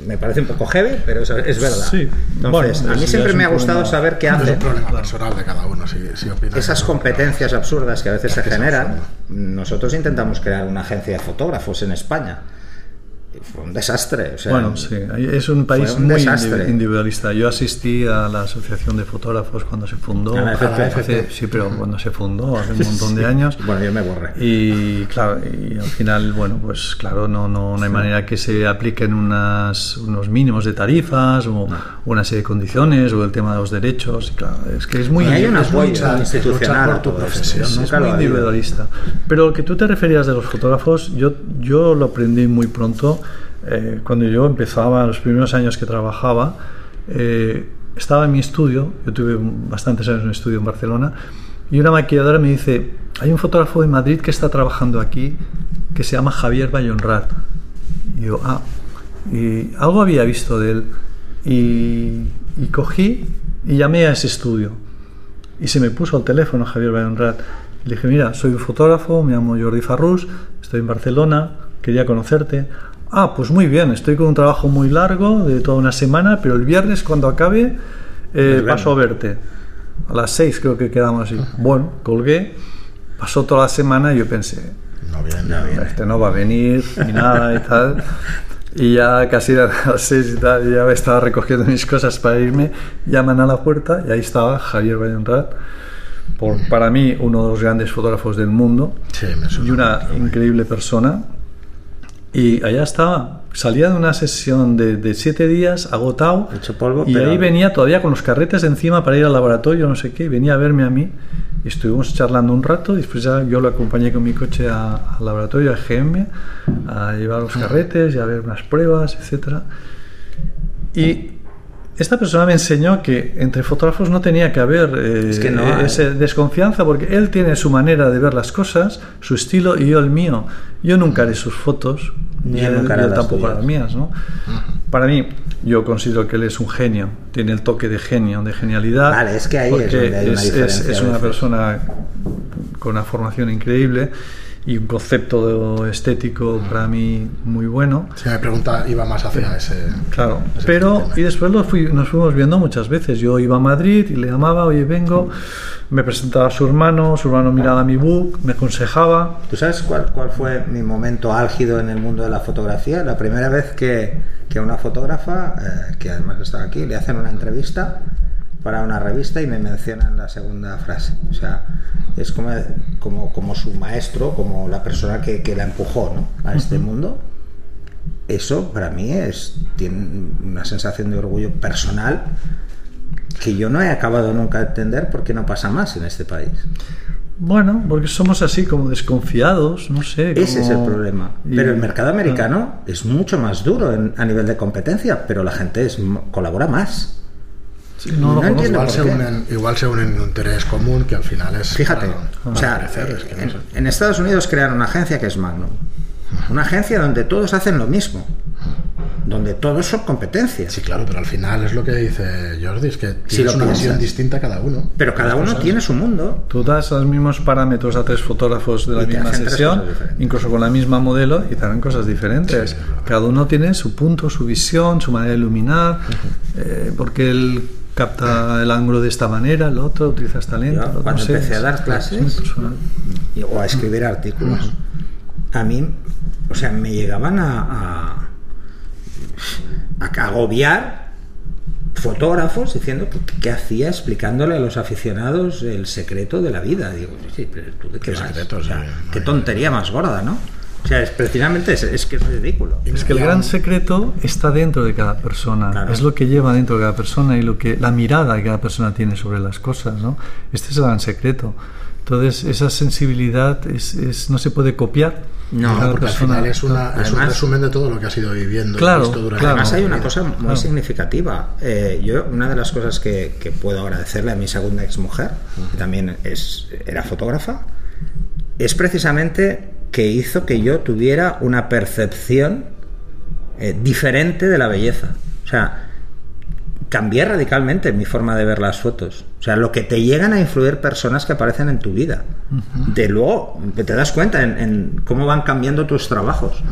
Me 0.06 0.18
parece 0.18 0.42
un 0.42 0.48
poco 0.48 0.66
heavy, 0.66 1.02
pero 1.06 1.22
es, 1.22 1.30
verdad. 1.30 1.94
Entonces, 1.94 2.82
a 2.84 2.96
mí 2.96 3.08
siempre 3.08 3.34
me 3.34 3.44
ha 3.44 3.48
gustado 3.48 3.86
saber 3.86 4.18
qué 4.18 4.30
hace. 4.30 4.44
Es 4.44 4.50
un 4.52 4.60
problema 4.60 4.92
personal 4.92 5.36
de 5.36 5.44
cada 5.44 5.66
uno, 5.66 5.86
si, 5.88 5.98
Esas 6.56 6.84
competencias 6.84 7.54
absurdas 7.54 8.04
que 8.04 8.10
a 8.10 8.14
veces 8.14 8.34
se 8.34 8.44
generan, 8.44 9.00
nosotros 9.30 9.94
intentamos 9.94 10.40
crear 10.40 10.68
una 10.68 10.82
agencia 10.82 11.14
de 11.14 11.20
fotógrafos 11.20 11.82
en 11.84 11.92
España 11.92 12.40
fue 13.42 13.63
un 13.63 13.74
desastre. 13.74 14.36
bueno, 14.50 14.75
sí, 14.75 14.96
es 15.32 15.50
un 15.50 15.65
país 15.65 15.98
muy 15.98 16.25
individualista. 16.68 17.34
Yo 17.34 17.48
asistí 17.48 18.06
a 18.06 18.27
la 18.27 18.42
Asociación 18.42 18.98
de 18.98 19.06
Fotógrafos 19.06 19.63
cuando 19.65 19.88
se 19.88 19.96
fundó. 19.96 20.36
Ah, 20.38 20.56
sí, 21.30 21.48
pero 21.48 21.70
cuando 21.77 21.98
se 22.00 22.12
fundó, 22.12 22.58
hace 22.58 22.74
un 22.74 22.80
montón 22.80 23.15
de 23.15 23.25
años. 23.25 23.58
bueno, 23.65 23.84
yo 23.84 23.92
me 23.92 24.01
borré. 24.01 24.34
Y 24.38 25.06
claro, 25.06 25.39
y 25.46 25.77
al 25.77 25.86
final, 25.86 26.34
bueno, 26.34 26.60
pues 26.62 26.96
claro, 26.96 27.27
no, 27.27 27.48
no, 27.48 27.77
no 27.77 27.84
hay 27.84 27.89
manera 27.89 28.25
que 28.25 28.38
se 28.38 28.68
apliquen 28.68 29.13
unas, 29.13 29.98
unos 29.98 30.30
mínimos 30.30 30.65
de 30.65 30.74
tarifas 30.74 31.48
o 31.48 31.68
una 32.06 32.24
serie 32.24 32.39
de 32.39 32.44
condiciones 32.44 33.13
o 33.13 33.24
el 33.24 33.32
tema 33.32 33.54
de 33.54 33.60
los 33.60 33.72
derechos. 33.72 34.32
claro, 34.36 34.58
es 34.77 34.88
que 34.88 35.01
es 35.01 35.10
muy, 35.10 35.25
hay 35.25 35.46
una 35.46 35.62
es 35.62 36.34
institucional 36.34 36.92
por 36.92 37.01
tu 37.01 37.15
profesión. 37.15 37.63
Es 37.63 37.92
muy 37.92 38.10
individualista. 38.10 38.88
Pero 39.27 39.48
lo 39.48 39.54
que 39.54 39.63
tú 39.63 39.75
te 39.75 39.88
referías 39.88 40.27
de 40.27 40.34
los 40.34 40.46
fotógrafos, 40.46 41.13
yo, 41.15 41.34
yo 41.60 41.96
lo 41.96 42.06
aprendí 42.06 42.48
muy 42.48 42.68
pronto 42.68 43.22
eh, 43.67 44.00
cuando 44.03 44.25
yo 44.25 44.45
empezaba, 44.45 45.05
los 45.07 45.19
primeros 45.19 45.53
años 45.53 45.77
que 45.77 45.86
trabajaba, 45.86 46.57
eh, 47.07 47.69
estaba 47.95 48.25
en 48.25 48.31
mi 48.31 48.39
estudio, 48.39 48.93
yo 49.05 49.13
tuve 49.13 49.38
bastantes 49.69 50.07
años 50.07 50.22
en 50.22 50.25
un 50.25 50.31
estudio 50.31 50.60
en 50.60 50.65
Barcelona, 50.65 51.13
y 51.72 51.79
una 51.79 51.91
maquilladora 51.91 52.38
me 52.39 52.50
dice, 52.50 52.91
hay 53.19 53.31
un 53.31 53.38
fotógrafo 53.38 53.81
de 53.81 53.88
Madrid 53.88 54.22
que 54.22 54.29
está 54.29 54.50
trabajando 54.50 55.00
aquí, 55.00 55.36
que 55.93 56.03
se 56.03 56.15
llama 56.15 56.31
Javier 56.31 56.69
Bayonrat. 56.69 57.31
Y 58.17 58.25
yo, 58.25 58.39
ah, 58.43 58.62
y 59.31 59.72
algo 59.79 60.01
había 60.01 60.24
visto 60.24 60.60
de 60.60 60.72
él. 60.72 60.84
Y, 61.43 62.27
y, 62.62 62.67
cogí 62.72 63.25
y 63.65 63.77
llamé 63.77 64.05
a 64.05 64.12
ese 64.12 64.27
estudio. 64.27 64.72
Y 65.60 65.67
se 65.67 65.79
me 65.79 65.89
puso 65.89 66.17
al 66.17 66.24
teléfono 66.24 66.65
Javier 66.65 66.91
Bayonrat. 66.91 67.39
Le 67.86 67.95
dije, 67.95 68.07
mira, 68.07 68.34
soy 68.34 68.51
un 68.51 68.60
fotógrafo, 68.60 69.24
me 69.24 69.34
llamo 69.34 69.57
Jordi 69.57 69.81
Farrús, 69.81 70.27
estoy 70.62 70.81
en 70.81 70.88
Barcelona, 70.88 71.51
quería 71.81 72.05
conocerte. 72.05 72.67
Ah, 73.12 73.34
pues 73.36 73.52
muy 73.52 73.68
bien, 73.68 73.92
estoy 73.92 74.16
con 74.16 74.28
un 74.28 74.34
trabajo 74.34 74.68
muy 74.68 74.90
largo 74.90 75.46
de 75.46 75.62
toda 75.62 75.78
una 75.78 75.92
semana, 75.92 76.40
pero 76.42 76.56
el 76.56 76.66
viernes 76.66 77.04
cuando 77.04 77.28
acabe 77.28 77.78
eh, 78.34 78.64
paso 78.68 78.92
a 78.92 78.96
verte. 78.96 79.38
A 80.10 80.14
las 80.14 80.32
seis 80.32 80.60
creo 80.60 80.78
que 80.78 80.92
quedamos 80.92 81.32
así. 81.32 81.40
Bueno, 81.58 81.94
colgué, 82.04 82.56
pasó 83.18 83.46
toda 83.46 83.64
la 83.64 83.70
semana 83.70 84.14
y 84.14 84.18
yo 84.18 84.26
pensé, 84.26 84.74
no 85.12 85.24
viene, 85.24 85.84
este 85.88 86.06
no 86.06 86.20
va 86.20 86.28
a 86.28 86.32
venir 86.32 86.84
ni 87.06 87.14
nada 87.14 87.56
y 87.56 87.60
tal. 87.60 88.04
Y 88.76 88.96
ya 88.96 89.30
casi 89.30 89.56
a 89.56 89.70
las 89.86 90.02
seis 90.02 90.34
y 90.36 90.40
tal, 90.40 90.70
ya 90.70 90.92
estaba 90.92 91.22
recogiendo 91.22 91.64
mis 91.66 91.86
cosas 91.86 92.20
para 92.20 92.40
irme, 92.40 92.72
llaman 93.06 93.40
a 93.40 93.46
la 93.46 93.64
puerta 93.64 94.04
y 94.06 94.12
ahí 94.12 94.20
estaba 94.20 94.60
Javier 94.60 94.98
Bayonrat, 94.98 95.54
por, 96.38 96.58
para 96.68 96.90
mí 96.90 97.16
uno 97.18 97.44
de 97.44 97.50
los 97.52 97.62
grandes 97.62 97.92
fotógrafos 97.92 98.36
del 98.36 98.48
mundo 98.48 98.94
y 99.64 99.70
una 99.70 100.10
increíble 100.18 100.66
persona 100.66 101.24
y 102.36 102.62
allá 102.65 102.84
estaba. 102.84 103.44
Salía 103.54 103.89
de 103.89 103.96
una 103.96 104.13
sesión 104.13 104.75
de, 104.75 104.98
de 104.98 105.13
siete 105.13 105.48
días, 105.48 105.94
agotado. 105.94 106.50
Hecho 106.54 106.77
polvo, 106.77 107.06
y 107.08 107.15
ahí 107.15 107.38
venía 107.38 107.72
todavía 107.72 108.01
con 108.01 108.12
los 108.12 108.22
carretes 108.22 108.65
encima 108.65 109.06
para 109.06 109.18
ir 109.18 109.24
al 109.24 109.32
laboratorio, 109.32 109.88
no 109.88 109.96
sé 109.96 110.12
qué. 110.12 110.25
Y 110.25 110.27
venía 110.27 110.56
a 110.56 110.58
verme 110.58 110.84
a 110.84 110.89
mí. 110.89 111.10
Y 111.63 111.68
estuvimos 111.70 112.13
charlando 112.13 112.51
un 112.51 112.62
rato. 112.62 112.94
Y 112.94 112.98
después 112.98 113.24
ya 113.24 113.42
yo 113.44 113.62
lo 113.62 113.70
acompañé 113.70 114.12
con 114.12 114.22
mi 114.22 114.34
coche 114.34 114.68
al 114.68 115.00
laboratorio, 115.22 115.72
a 115.72 115.77
GM, 115.77 116.27
a 116.88 117.13
llevar 117.13 117.44
los 117.44 117.54
carretes 117.54 118.13
y 118.15 118.20
a 118.20 118.25
ver 118.25 118.42
unas 118.42 118.63
pruebas, 118.63 119.15
etc. 119.15 119.60
Y 120.94 121.35
esta 121.98 122.18
persona 122.18 122.46
me 122.46 122.54
enseñó 122.54 123.02
que 123.02 123.36
entre 123.38 123.64
fotógrafos 123.64 124.10
no 124.10 124.20
tenía 124.20 124.52
que 124.52 124.60
haber 124.60 124.92
eh, 124.98 125.84
esa 125.86 126.10
desconfianza 126.10 126.84
porque 126.84 127.16
él 127.16 127.30
tiene 127.30 127.56
su 127.56 127.70
manera 127.70 128.10
de 128.10 128.20
ver 128.20 128.34
las 128.34 128.52
cosas, 128.52 129.00
su 129.22 129.36
estilo 129.36 129.78
y 129.78 129.88
yo 129.88 130.00
el 130.00 130.10
mío. 130.10 130.46
Yo 130.84 130.98
nunca 130.98 131.22
haré 131.22 131.36
sus 131.36 131.54
fotos, 131.54 132.12
ni 132.44 132.60
él, 132.60 132.86
tampoco 133.16 133.48
las 133.48 133.64
mías. 133.64 133.96
¿no? 133.96 134.12
Para 134.90 135.08
mí, 135.08 135.30
yo 135.64 135.86
considero 135.86 136.28
que 136.28 136.36
él 136.36 136.44
es 136.44 136.60
un 136.60 136.68
genio, 136.68 137.10
tiene 137.32 137.54
el 137.54 137.62
toque 137.62 137.88
de 137.88 137.98
genio, 137.98 138.44
de 138.44 138.52
genialidad. 138.52 139.12
Vale, 139.12 139.38
es 139.38 139.48
que 139.48 139.58
ahí 139.58 139.74
es, 139.74 139.92
donde 139.92 140.18
hay 140.18 140.30
una 140.30 140.42
es, 140.42 140.80
es 140.88 141.02
una 141.02 141.20
persona 141.20 141.80
con 142.78 142.92
una 142.92 143.04
formación 143.04 143.50
increíble 143.50 144.12
y 144.67 144.77
un 144.77 144.88
concepto 144.88 145.86
estético 145.86 146.60
para 146.69 146.88
mí 146.88 147.29
muy 147.43 147.67
bueno. 147.67 148.10
Si 148.15 148.27
me 148.29 148.39
pregunta, 148.39 148.84
iba 148.88 149.05
más 149.05 149.24
hacia 149.24 149.55
ese. 149.55 149.75
Claro, 150.10 150.41
pero 150.65 151.07
y 151.15 151.22
después 151.22 151.51
lo 151.51 151.63
fui, 151.63 151.91
nos 151.93 152.10
fuimos 152.10 152.34
viendo 152.34 152.57
muchas 152.57 152.89
veces. 152.89 153.19
Yo 153.19 153.38
iba 153.38 153.57
a 153.57 153.60
Madrid 153.60 154.07
y 154.10 154.15
le 154.15 154.27
llamaba, 154.27 154.65
oye, 154.65 154.84
vengo, 154.84 155.29
me 155.91 156.03
presentaba 156.03 156.48
a 156.48 156.51
su 156.51 156.65
hermano, 156.65 157.15
su 157.15 157.27
hermano 157.27 157.51
miraba 157.51 157.84
mi 157.84 157.95
book, 157.95 158.39
me 158.43 158.53
aconsejaba. 158.53 159.39
¿Tú 159.50 159.55
sabes 159.55 159.84
cuál, 159.84 160.12
cuál 160.12 160.31
fue 160.31 160.65
mi 160.65 160.81
momento 160.81 161.31
álgido 161.31 161.79
en 161.79 161.89
el 161.89 161.98
mundo 162.00 162.24
de 162.24 162.29
la 162.29 162.39
fotografía? 162.39 163.03
La 163.03 163.17
primera 163.17 163.50
vez 163.50 163.74
que, 163.74 164.19
que 164.50 164.60
una 164.60 164.77
fotógrafa, 164.77 165.55
eh, 165.60 165.95
que 166.00 166.10
además 166.10 166.39
estaba 166.41 166.63
aquí, 166.63 166.88
le 166.88 166.95
hacen 166.95 167.17
una 167.17 167.29
entrevista 167.29 168.01
para 168.65 168.81
una 168.81 168.98
revista 168.98 169.43
y 169.43 169.45
me 169.45 169.60
mencionan 169.60 170.17
la 170.17 170.27
segunda 170.27 170.79
frase. 170.79 171.13
O 171.29 171.34
sea, 171.36 171.67
es 172.17 172.31
como, 172.31 172.50
como, 172.98 173.31
como 173.31 173.53
su 173.53 173.72
maestro, 173.75 174.34
como 174.34 174.67
la 174.67 174.81
persona 174.81 175.22
que, 175.22 175.43
que 175.43 175.55
la 175.55 175.65
empujó 175.65 176.12
¿no? 176.15 176.50
a 176.50 176.55
este 176.55 176.79
mundo. 176.79 177.19
Eso 178.27 178.74
para 178.74 178.89
mí 178.89 179.12
es 179.12 179.57
tiene 179.75 180.31
una 180.43 180.65
sensación 180.65 181.12
de 181.12 181.19
orgullo 181.19 181.51
personal 181.51 182.24
que 183.39 183.55
yo 183.55 183.69
no 183.69 183.84
he 183.84 183.89
acabado 183.89 184.34
nunca 184.34 184.62
de 184.62 184.65
entender 184.65 185.12
por 185.12 185.24
qué 185.24 185.36
no 185.36 185.45
pasa 185.45 185.69
más 185.69 185.95
en 185.98 186.05
este 186.05 186.25
país. 186.25 186.50
Bueno, 187.38 187.86
porque 187.88 188.07
somos 188.07 188.41
así 188.41 188.65
como 188.65 188.89
desconfiados, 188.89 189.91
no 189.91 190.01
sé. 190.01 190.31
Ese 190.31 190.62
es 190.62 190.69
el 190.69 190.84
problema. 190.84 191.34
Pero 191.48 191.72
el 191.72 191.77
mercado 191.77 192.10
americano 192.10 192.81
es 192.88 193.05
mucho 193.05 193.38
más 193.38 193.63
duro 193.63 194.12
a 194.17 194.25
nivel 194.25 194.48
de 194.48 194.57
competencia, 194.57 195.27
pero 195.27 195.43
la 195.43 195.51
gente 195.51 195.86
es, 195.86 196.00
colabora 196.31 196.65
más 196.67 197.22
no, 198.14 198.42
igual, 198.64 198.90
se 198.90 199.02
unen, 199.02 199.46
igual 199.50 199.78
se 199.78 199.88
unen 199.88 200.10
en 200.10 200.22
un 200.22 200.28
interés 200.28 200.66
común 200.66 201.06
que 201.06 201.16
al 201.16 201.24
final 201.24 201.56
es. 201.56 201.70
Fíjate, 201.70 202.08
o 202.44 202.56
sea, 202.56 202.90
en, 203.74 203.88
Estados 203.88 204.20
Unidos 204.20 204.48
crean 204.48 204.74
una 204.74 204.86
agencia 204.86 205.20
que 205.20 205.28
es 205.28 205.38
Magnum. 205.38 205.70
Una 206.50 206.64
agencia 206.64 207.00
donde 207.00 207.24
todos 207.24 207.54
hacen 207.54 207.78
lo 207.78 207.88
mismo. 207.88 208.26
Donde 209.26 209.56
todos 209.56 209.88
son 209.88 210.02
competencias. 210.02 210.72
Sí, 210.72 210.82
claro, 210.82 211.04
pero 211.08 211.18
al 211.18 211.26
final 211.26 211.64
es 211.64 211.74
lo 211.74 211.84
que 211.84 211.94
dice 211.94 212.60
Jordi, 212.62 212.90
es 212.90 212.98
que 212.98 213.08
tiene 213.28 213.52
una 213.52 213.66
visión 213.66 213.98
distinta 213.98 214.40
cada 214.40 214.60
uno. 214.60 214.92
Pero 214.98 215.16
cada 215.16 215.36
uno 215.36 215.56
tiene 215.56 215.82
su 215.82 215.94
mundo. 215.94 216.46
Tú 216.48 216.64
das 216.64 216.92
los 216.92 217.06
mismos 217.06 217.40
parámetros 217.40 217.96
a 217.96 218.04
tres 218.04 218.22
fotógrafos 218.22 218.88
de 218.88 218.96
la 218.96 219.06
misma 219.06 219.34
sesión, 219.34 219.84
incluso 220.20 220.50
con 220.50 220.62
la 220.62 220.70
misma 220.70 221.00
modelo, 221.00 221.44
y 221.50 221.56
te 221.56 221.66
harán 221.66 221.82
cosas 221.82 222.06
diferentes. 222.06 222.76
cada 223.04 223.22
uno 223.22 223.48
tiene 223.48 223.74
su 223.74 223.96
punto, 223.96 224.30
su 224.30 224.46
visión, 224.46 225.02
su 225.02 225.12
manera 225.12 225.32
de 225.32 225.38
iluminar, 225.38 226.02
eh, 226.58 226.92
porque 226.96 227.32
el 227.32 227.68
capta 227.96 228.62
el 228.62 228.70
ángulo 228.72 229.02
de 229.02 229.08
esta 229.10 229.28
manera, 229.28 229.70
el 229.70 229.78
otro 229.80 230.10
utiliza 230.10 230.40
esta 230.40 230.58
lente. 230.58 230.75
Yo, 230.75 230.84
el 230.84 230.90
otro, 230.90 231.04
cuando 231.04 231.22
no 231.22 231.25
sé, 231.28 231.34
empecé 231.34 231.56
a 231.56 231.62
dar 231.62 231.75
es 231.75 231.82
clases 231.82 232.42
y- 233.36 233.44
o 233.44 233.60
a 233.60 233.66
escribir 233.66 234.06
artículos, 234.06 234.72
a 235.54 235.64
mí, 235.64 235.90
o 236.50 236.56
sea, 236.56 236.72
me 236.72 236.92
llegaban 236.92 237.40
a, 237.40 237.60
a, 237.62 238.30
a 240.00 240.06
agobiar 240.28 241.06
fotógrafos 241.96 242.74
diciendo 242.74 243.08
que, 243.10 243.20
que 243.40 243.50
hacía 243.52 243.88
explicándole 243.88 244.56
a 244.56 244.60
los 244.60 244.78
aficionados 244.78 245.64
el 245.64 245.86
secreto 245.88 246.42
de 246.42 246.52
la 246.52 246.60
vida. 246.60 246.92
Digo, 246.92 247.14
sí, 247.36 247.48
pero 247.52 247.72
tú 247.82 247.90
de 247.90 248.00
qué, 248.00 248.12
¿Qué 248.12 248.18
vas? 248.20 248.28
secreto? 248.28 248.58
O 248.58 248.64
sea, 248.64 248.86
qué 249.12 249.20
no, 249.20 249.25
tontería 249.25 249.72
más 249.72 249.90
gorda, 249.92 250.22
¿no? 250.22 250.38
O 250.86 250.88
sea, 250.88 251.01
es 251.01 251.10
precisamente 251.10 251.74
es, 251.74 251.82
es 251.84 252.06
que 252.06 252.18
es 252.18 252.24
ridículo. 252.27 252.77
Es 252.86 253.04
que 253.04 253.13
el 253.13 253.20
gran 253.20 253.44
secreto 253.44 254.13
está 254.22 254.51
dentro 254.51 254.84
de 254.86 254.94
cada 254.94 255.18
persona, 255.18 255.72
Claro. 255.72 255.92
es 255.92 256.01
lo 256.01 256.13
que 256.13 256.27
lleva 256.27 256.54
dentro 256.54 256.77
de 256.77 256.84
cada 256.84 256.96
persona 256.96 257.36
y 257.38 257.42
lo 257.42 257.58
que 257.58 257.75
la 257.75 257.89
mirada 257.92 258.38
que 258.38 258.44
cada 258.44 258.62
persona 258.62 258.94
tiene 258.94 259.15
sobre 259.15 259.39
las 259.39 259.58
cosas, 259.60 260.00
¿no? 260.00 260.15
Este 260.54 260.70
es 260.70 260.77
el 260.77 260.84
gran 260.84 261.00
secreto. 261.00 261.56
Entonces, 262.00 262.44
esa 262.44 262.70
sensibilidad 262.70 263.65
es, 263.68 263.96
es- 263.96 264.30
no 264.30 264.38
se 264.38 264.51
puede 264.51 264.75
copiar. 264.75 265.24
No, 265.51 265.75
Cada 265.77 265.92
porque 265.92 266.06
al 266.06 266.12
persona- 266.12 266.36
final 266.36 266.50
es, 266.51 266.63
una, 266.63 266.94
es 267.01 267.12
un 267.12 267.20
resumen 267.20 267.62
de 267.62 267.70
todo 267.70 267.89
lo 267.89 268.00
que 268.00 268.06
has 268.08 268.18
ido 268.18 268.32
viviendo 268.34 268.77
Claro, 268.77 269.01
y 269.04 269.06
visto 269.08 269.22
durante 269.22 269.39
claro. 269.42 269.56
Además 269.56 269.74
hay 269.74 269.84
una 269.86 270.00
cosa 270.01 270.24
muy 270.24 270.34
Claro. 270.38 270.56
significativa. 270.56 271.50
Eh, 271.62 272.01
yo 272.04 272.25
una 272.32 272.48
de 272.50 272.56
las 272.56 272.72
cosas 272.72 273.00
que, 273.00 273.36
que 273.39 273.51
puedo 273.51 273.82
agradecerle 273.82 274.32
a 274.32 274.36
mi 274.36 274.48
segunda 274.48 274.84
exmujer, 274.84 275.32
que 275.72 275.77
también 275.77 276.18
es, 276.24 276.68
era 276.86 277.01
fotógrafa, 277.04 277.62
es 278.60 278.74
precisamente 278.75 279.72
que 279.96 280.08
hizo 280.08 280.46
que 280.46 280.60
yo 280.60 280.82
tuviera 280.82 281.38
una 281.40 281.70
percepción 281.70 282.66
eh, 283.62 283.74
diferente 283.82 284.50
de 284.50 284.58
la 284.58 284.68
belleza. 284.68 285.16
O 285.46 285.48
sea, 285.48 285.88
cambié 286.90 287.24
radicalmente 287.24 287.94
mi 287.94 288.04
forma 288.04 288.36
de 288.36 288.44
ver 288.44 288.60
las 288.60 288.82
fotos. 288.82 289.24
O 289.46 289.48
sea, 289.48 289.56
lo 289.58 289.72
que 289.72 289.84
te 289.84 290.02
llegan 290.02 290.34
a 290.34 290.40
influir 290.40 290.78
personas 290.78 291.28
que 291.28 291.34
aparecen 291.34 291.70
en 291.70 291.78
tu 291.78 291.94
vida. 291.94 292.24
De 292.96 293.08
luego, 293.08 293.62
te 293.75 293.94
das 293.94 294.12
cuenta 294.12 294.42
en, 294.42 294.58
en 294.58 295.02
cómo 295.06 295.28
van 295.28 295.44
cambiando 295.44 295.86
tus 295.86 296.10
trabajos 296.10 296.64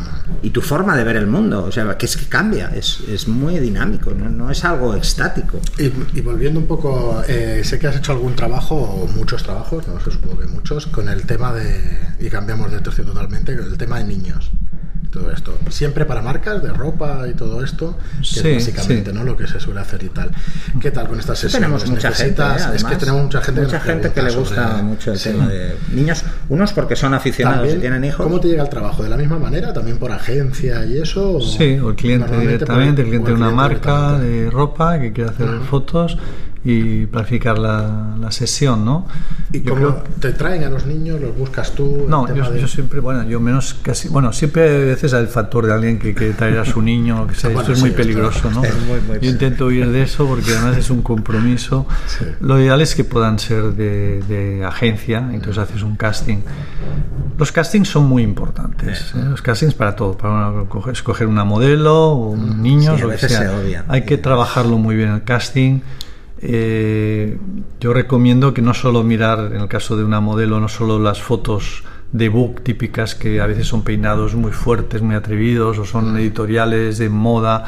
y 0.42 0.50
tu 0.50 0.60
forma 0.60 0.98
de 0.98 1.04
ver 1.04 1.18
el 1.18 1.28
mundo. 1.28 1.66
O 1.66 1.72
sea, 1.72 1.96
que 2.00 2.08
es 2.08 2.18
que 2.18 2.26
cambia, 2.26 2.72
es, 2.74 3.02
es 3.08 3.28
muy 3.28 3.60
dinámico, 3.60 4.12
no, 4.18 4.28
no 4.28 4.50
es 4.50 4.66
algo 4.66 4.96
estático. 4.96 5.60
Y, 5.78 6.18
y 6.18 6.22
volviendo 6.22 6.60
un 6.60 6.66
poco, 6.66 7.22
eh, 7.28 7.62
sé 7.64 7.78
que 7.78 7.86
has 7.86 7.96
hecho 7.96 8.12
algún 8.12 8.36
trabajo, 8.36 8.74
o 8.74 9.06
muchos 9.06 9.44
trabajos, 9.44 9.88
no 9.88 10.00
sé, 10.00 10.10
supongo 10.10 10.40
que 10.40 10.48
muchos, 10.48 10.88
con 10.88 11.08
el 11.10 11.28
tema 11.28 11.54
de, 11.54 11.80
y 12.20 12.28
cambiamos 12.28 12.72
de 12.72 12.80
tercio 12.80 13.06
totalmente, 13.06 13.56
con 13.56 13.68
el 13.68 13.78
tema 13.78 14.00
de 14.00 14.06
niños. 14.06 14.50
Todo 15.14 15.32
esto. 15.32 15.54
Siempre 15.70 16.06
para 16.06 16.24
marcas 16.24 16.64
de 16.64 16.70
ropa 16.74 17.28
y 17.30 17.34
todo 17.36 17.64
esto, 17.64 17.96
que 18.20 18.26
Sí, 18.26 18.48
es 18.50 18.56
básicamente 18.74 19.12
sí. 19.12 19.16
¿no? 19.16 19.24
lo 19.24 19.38
que 19.38 19.46
se 19.48 19.60
suele 19.60 19.80
hacer 19.80 20.02
y 20.04 20.10
tal. 20.10 20.32
¿Qué 20.82 20.90
tal 20.90 21.08
con 21.08 21.20
estas 21.20 21.38
sesiones? 21.38 21.62
Tenemos 21.68 21.88
mucha 21.88 22.12
gente, 22.12 22.42
¿eh? 22.42 22.76
Es 22.76 22.84
que 22.84 22.96
tenemos 22.96 23.22
mucha 23.24 23.42
gente 23.42 23.62
mucha 23.62 23.78
nos 23.78 23.84
gente 23.86 24.12
que 24.12 24.22
le 24.24 24.32
gusta 24.36 24.70
sobre- 24.72 24.84
mucho 24.84 25.12
el 25.12 25.20
Sí. 25.20 25.30
tema 25.30 25.48
de 25.48 25.76
niños. 25.94 26.24
Unos 26.50 26.74
porque 26.74 26.96
son 26.96 27.14
aficionados 27.14 27.60
También, 27.60 27.78
y 27.78 27.82
tienen 27.82 28.04
hijos. 28.06 28.26
¿Cómo 28.26 28.40
te 28.40 28.48
llega 28.48 28.64
el 28.64 28.70
trabajo? 28.70 29.04
¿De 29.04 29.10
la 29.10 29.18
misma 29.18 29.38
manera? 29.38 29.72
¿También 29.72 29.98
por 30.00 30.12
agencia 30.12 30.84
y 30.86 30.98
eso? 30.98 31.40
Sí, 31.42 31.78
o 31.78 31.90
el 31.92 31.96
cliente 31.96 32.36
directamente, 32.36 33.04
el 33.04 33.08
cliente 33.10 33.32
o 33.32 33.36
de 33.36 33.40
una 33.40 33.52
marca 33.52 34.18
de 34.18 34.50
ropa 34.50 35.00
que 35.00 35.14
quiere 35.14 35.30
hacer 35.30 35.48
fotos 35.70 36.18
y 36.66 37.06
planificar 37.08 37.60
la, 37.60 38.16
la 38.20 38.32
sesión, 38.32 38.86
¿no? 38.86 39.06
¿Y 39.52 39.62
Yo 39.64 39.74
cómo 39.74 39.82
creo- 39.90 40.04
te 40.22 40.32
traen 40.32 40.64
a 40.64 40.70
los 40.70 40.86
niños? 40.86 41.20
¿Los 41.20 41.38
buscas 41.38 41.72
tú? 41.72 42.06
No, 42.08 42.26
yo, 42.34 42.50
de- 42.52 42.62
yo 42.62 42.68
siempre, 42.70 43.02
bueno, 43.02 43.24
yo 43.24 43.42
menos 43.42 43.74
casi, 43.82 44.08
bueno, 44.08 44.32
siempre 44.32 44.64
a 44.64 44.86
veces 44.86 45.14
hay 45.14 45.24
el 45.24 45.28
factor 45.28 45.66
de 45.66 45.74
alguien 45.74 46.00
que 46.00 46.14
quiere 46.14 46.34
traer 46.34 46.60
a 46.60 46.66
su 46.66 46.82
niño, 46.82 47.28
que 47.28 47.36
sea, 47.36 47.50
Bueno, 47.54 47.62
esto 47.62 47.74
es 47.74 47.80
sí, 47.80 47.84
muy 47.86 47.92
peligroso, 47.92 48.50
¿no? 48.50 48.64
es 48.64 48.74
muy, 48.86 49.00
muy 49.02 49.20
yo 49.20 49.30
intento 49.30 49.66
huir 49.66 49.90
de 49.92 50.04
eso 50.04 50.26
porque 50.26 50.52
además 50.54 50.78
es 50.78 50.90
un 50.90 51.02
compromiso. 51.02 51.86
Sí. 52.08 52.26
Lo 52.40 52.58
ideal 52.62 52.80
es 52.82 52.96
que 52.96 53.04
puedan 53.04 53.40
ser 53.40 53.74
de, 53.74 54.22
de 54.24 54.64
agencia, 54.64 55.18
entonces 55.34 55.58
haces 55.58 55.84
un 55.84 55.98
casting. 55.98 56.38
Los 57.38 57.52
castings 57.52 57.90
son 57.90 58.06
muy 58.08 58.24
importantes, 58.24 59.12
¿eh? 59.16 59.24
los 59.30 59.42
castings 59.42 59.74
para 59.74 59.96
todo, 59.96 60.16
para 60.18 60.50
una- 60.50 60.92
escoger 60.92 61.28
una 61.28 61.44
modelo 61.44 62.10
o 62.12 62.30
un 62.30 62.62
niño, 62.62 62.96
Sí, 62.96 63.02
a 63.02 63.06
lo 63.06 63.10
que 63.12 63.18
sea. 63.18 63.40
se 63.40 63.50
obvian. 63.50 63.86
Hay 63.90 64.04
que 64.06 64.18
trabajarlo 64.18 64.78
muy 64.78 64.96
bien 64.96 65.10
el 65.10 65.24
casting. 65.24 65.80
Eh, 66.46 67.38
yo 67.80 67.94
recomiendo 67.94 68.54
que 68.54 68.62
no 68.62 68.74
solo 68.74 69.02
mirar, 69.02 69.54
en 69.54 69.62
el 69.62 69.70
caso 69.70 69.96
de 69.96 70.04
una 70.04 70.20
modelo, 70.20 70.60
no 70.60 70.68
solo 70.68 71.00
las 71.00 71.22
fotos 71.22 71.86
de 72.12 72.28
book 72.28 72.62
típicas 72.64 73.16
que 73.16 73.40
a 73.40 73.48
veces 73.48 73.66
son 73.66 73.84
peinados 73.84 74.36
muy 74.36 74.52
fuertes, 74.52 75.02
muy 75.02 75.16
atrevidos, 75.16 75.80
o 75.80 75.86
son 75.86 76.18
editoriales 76.18 76.98
de 76.98 77.08
moda 77.08 77.64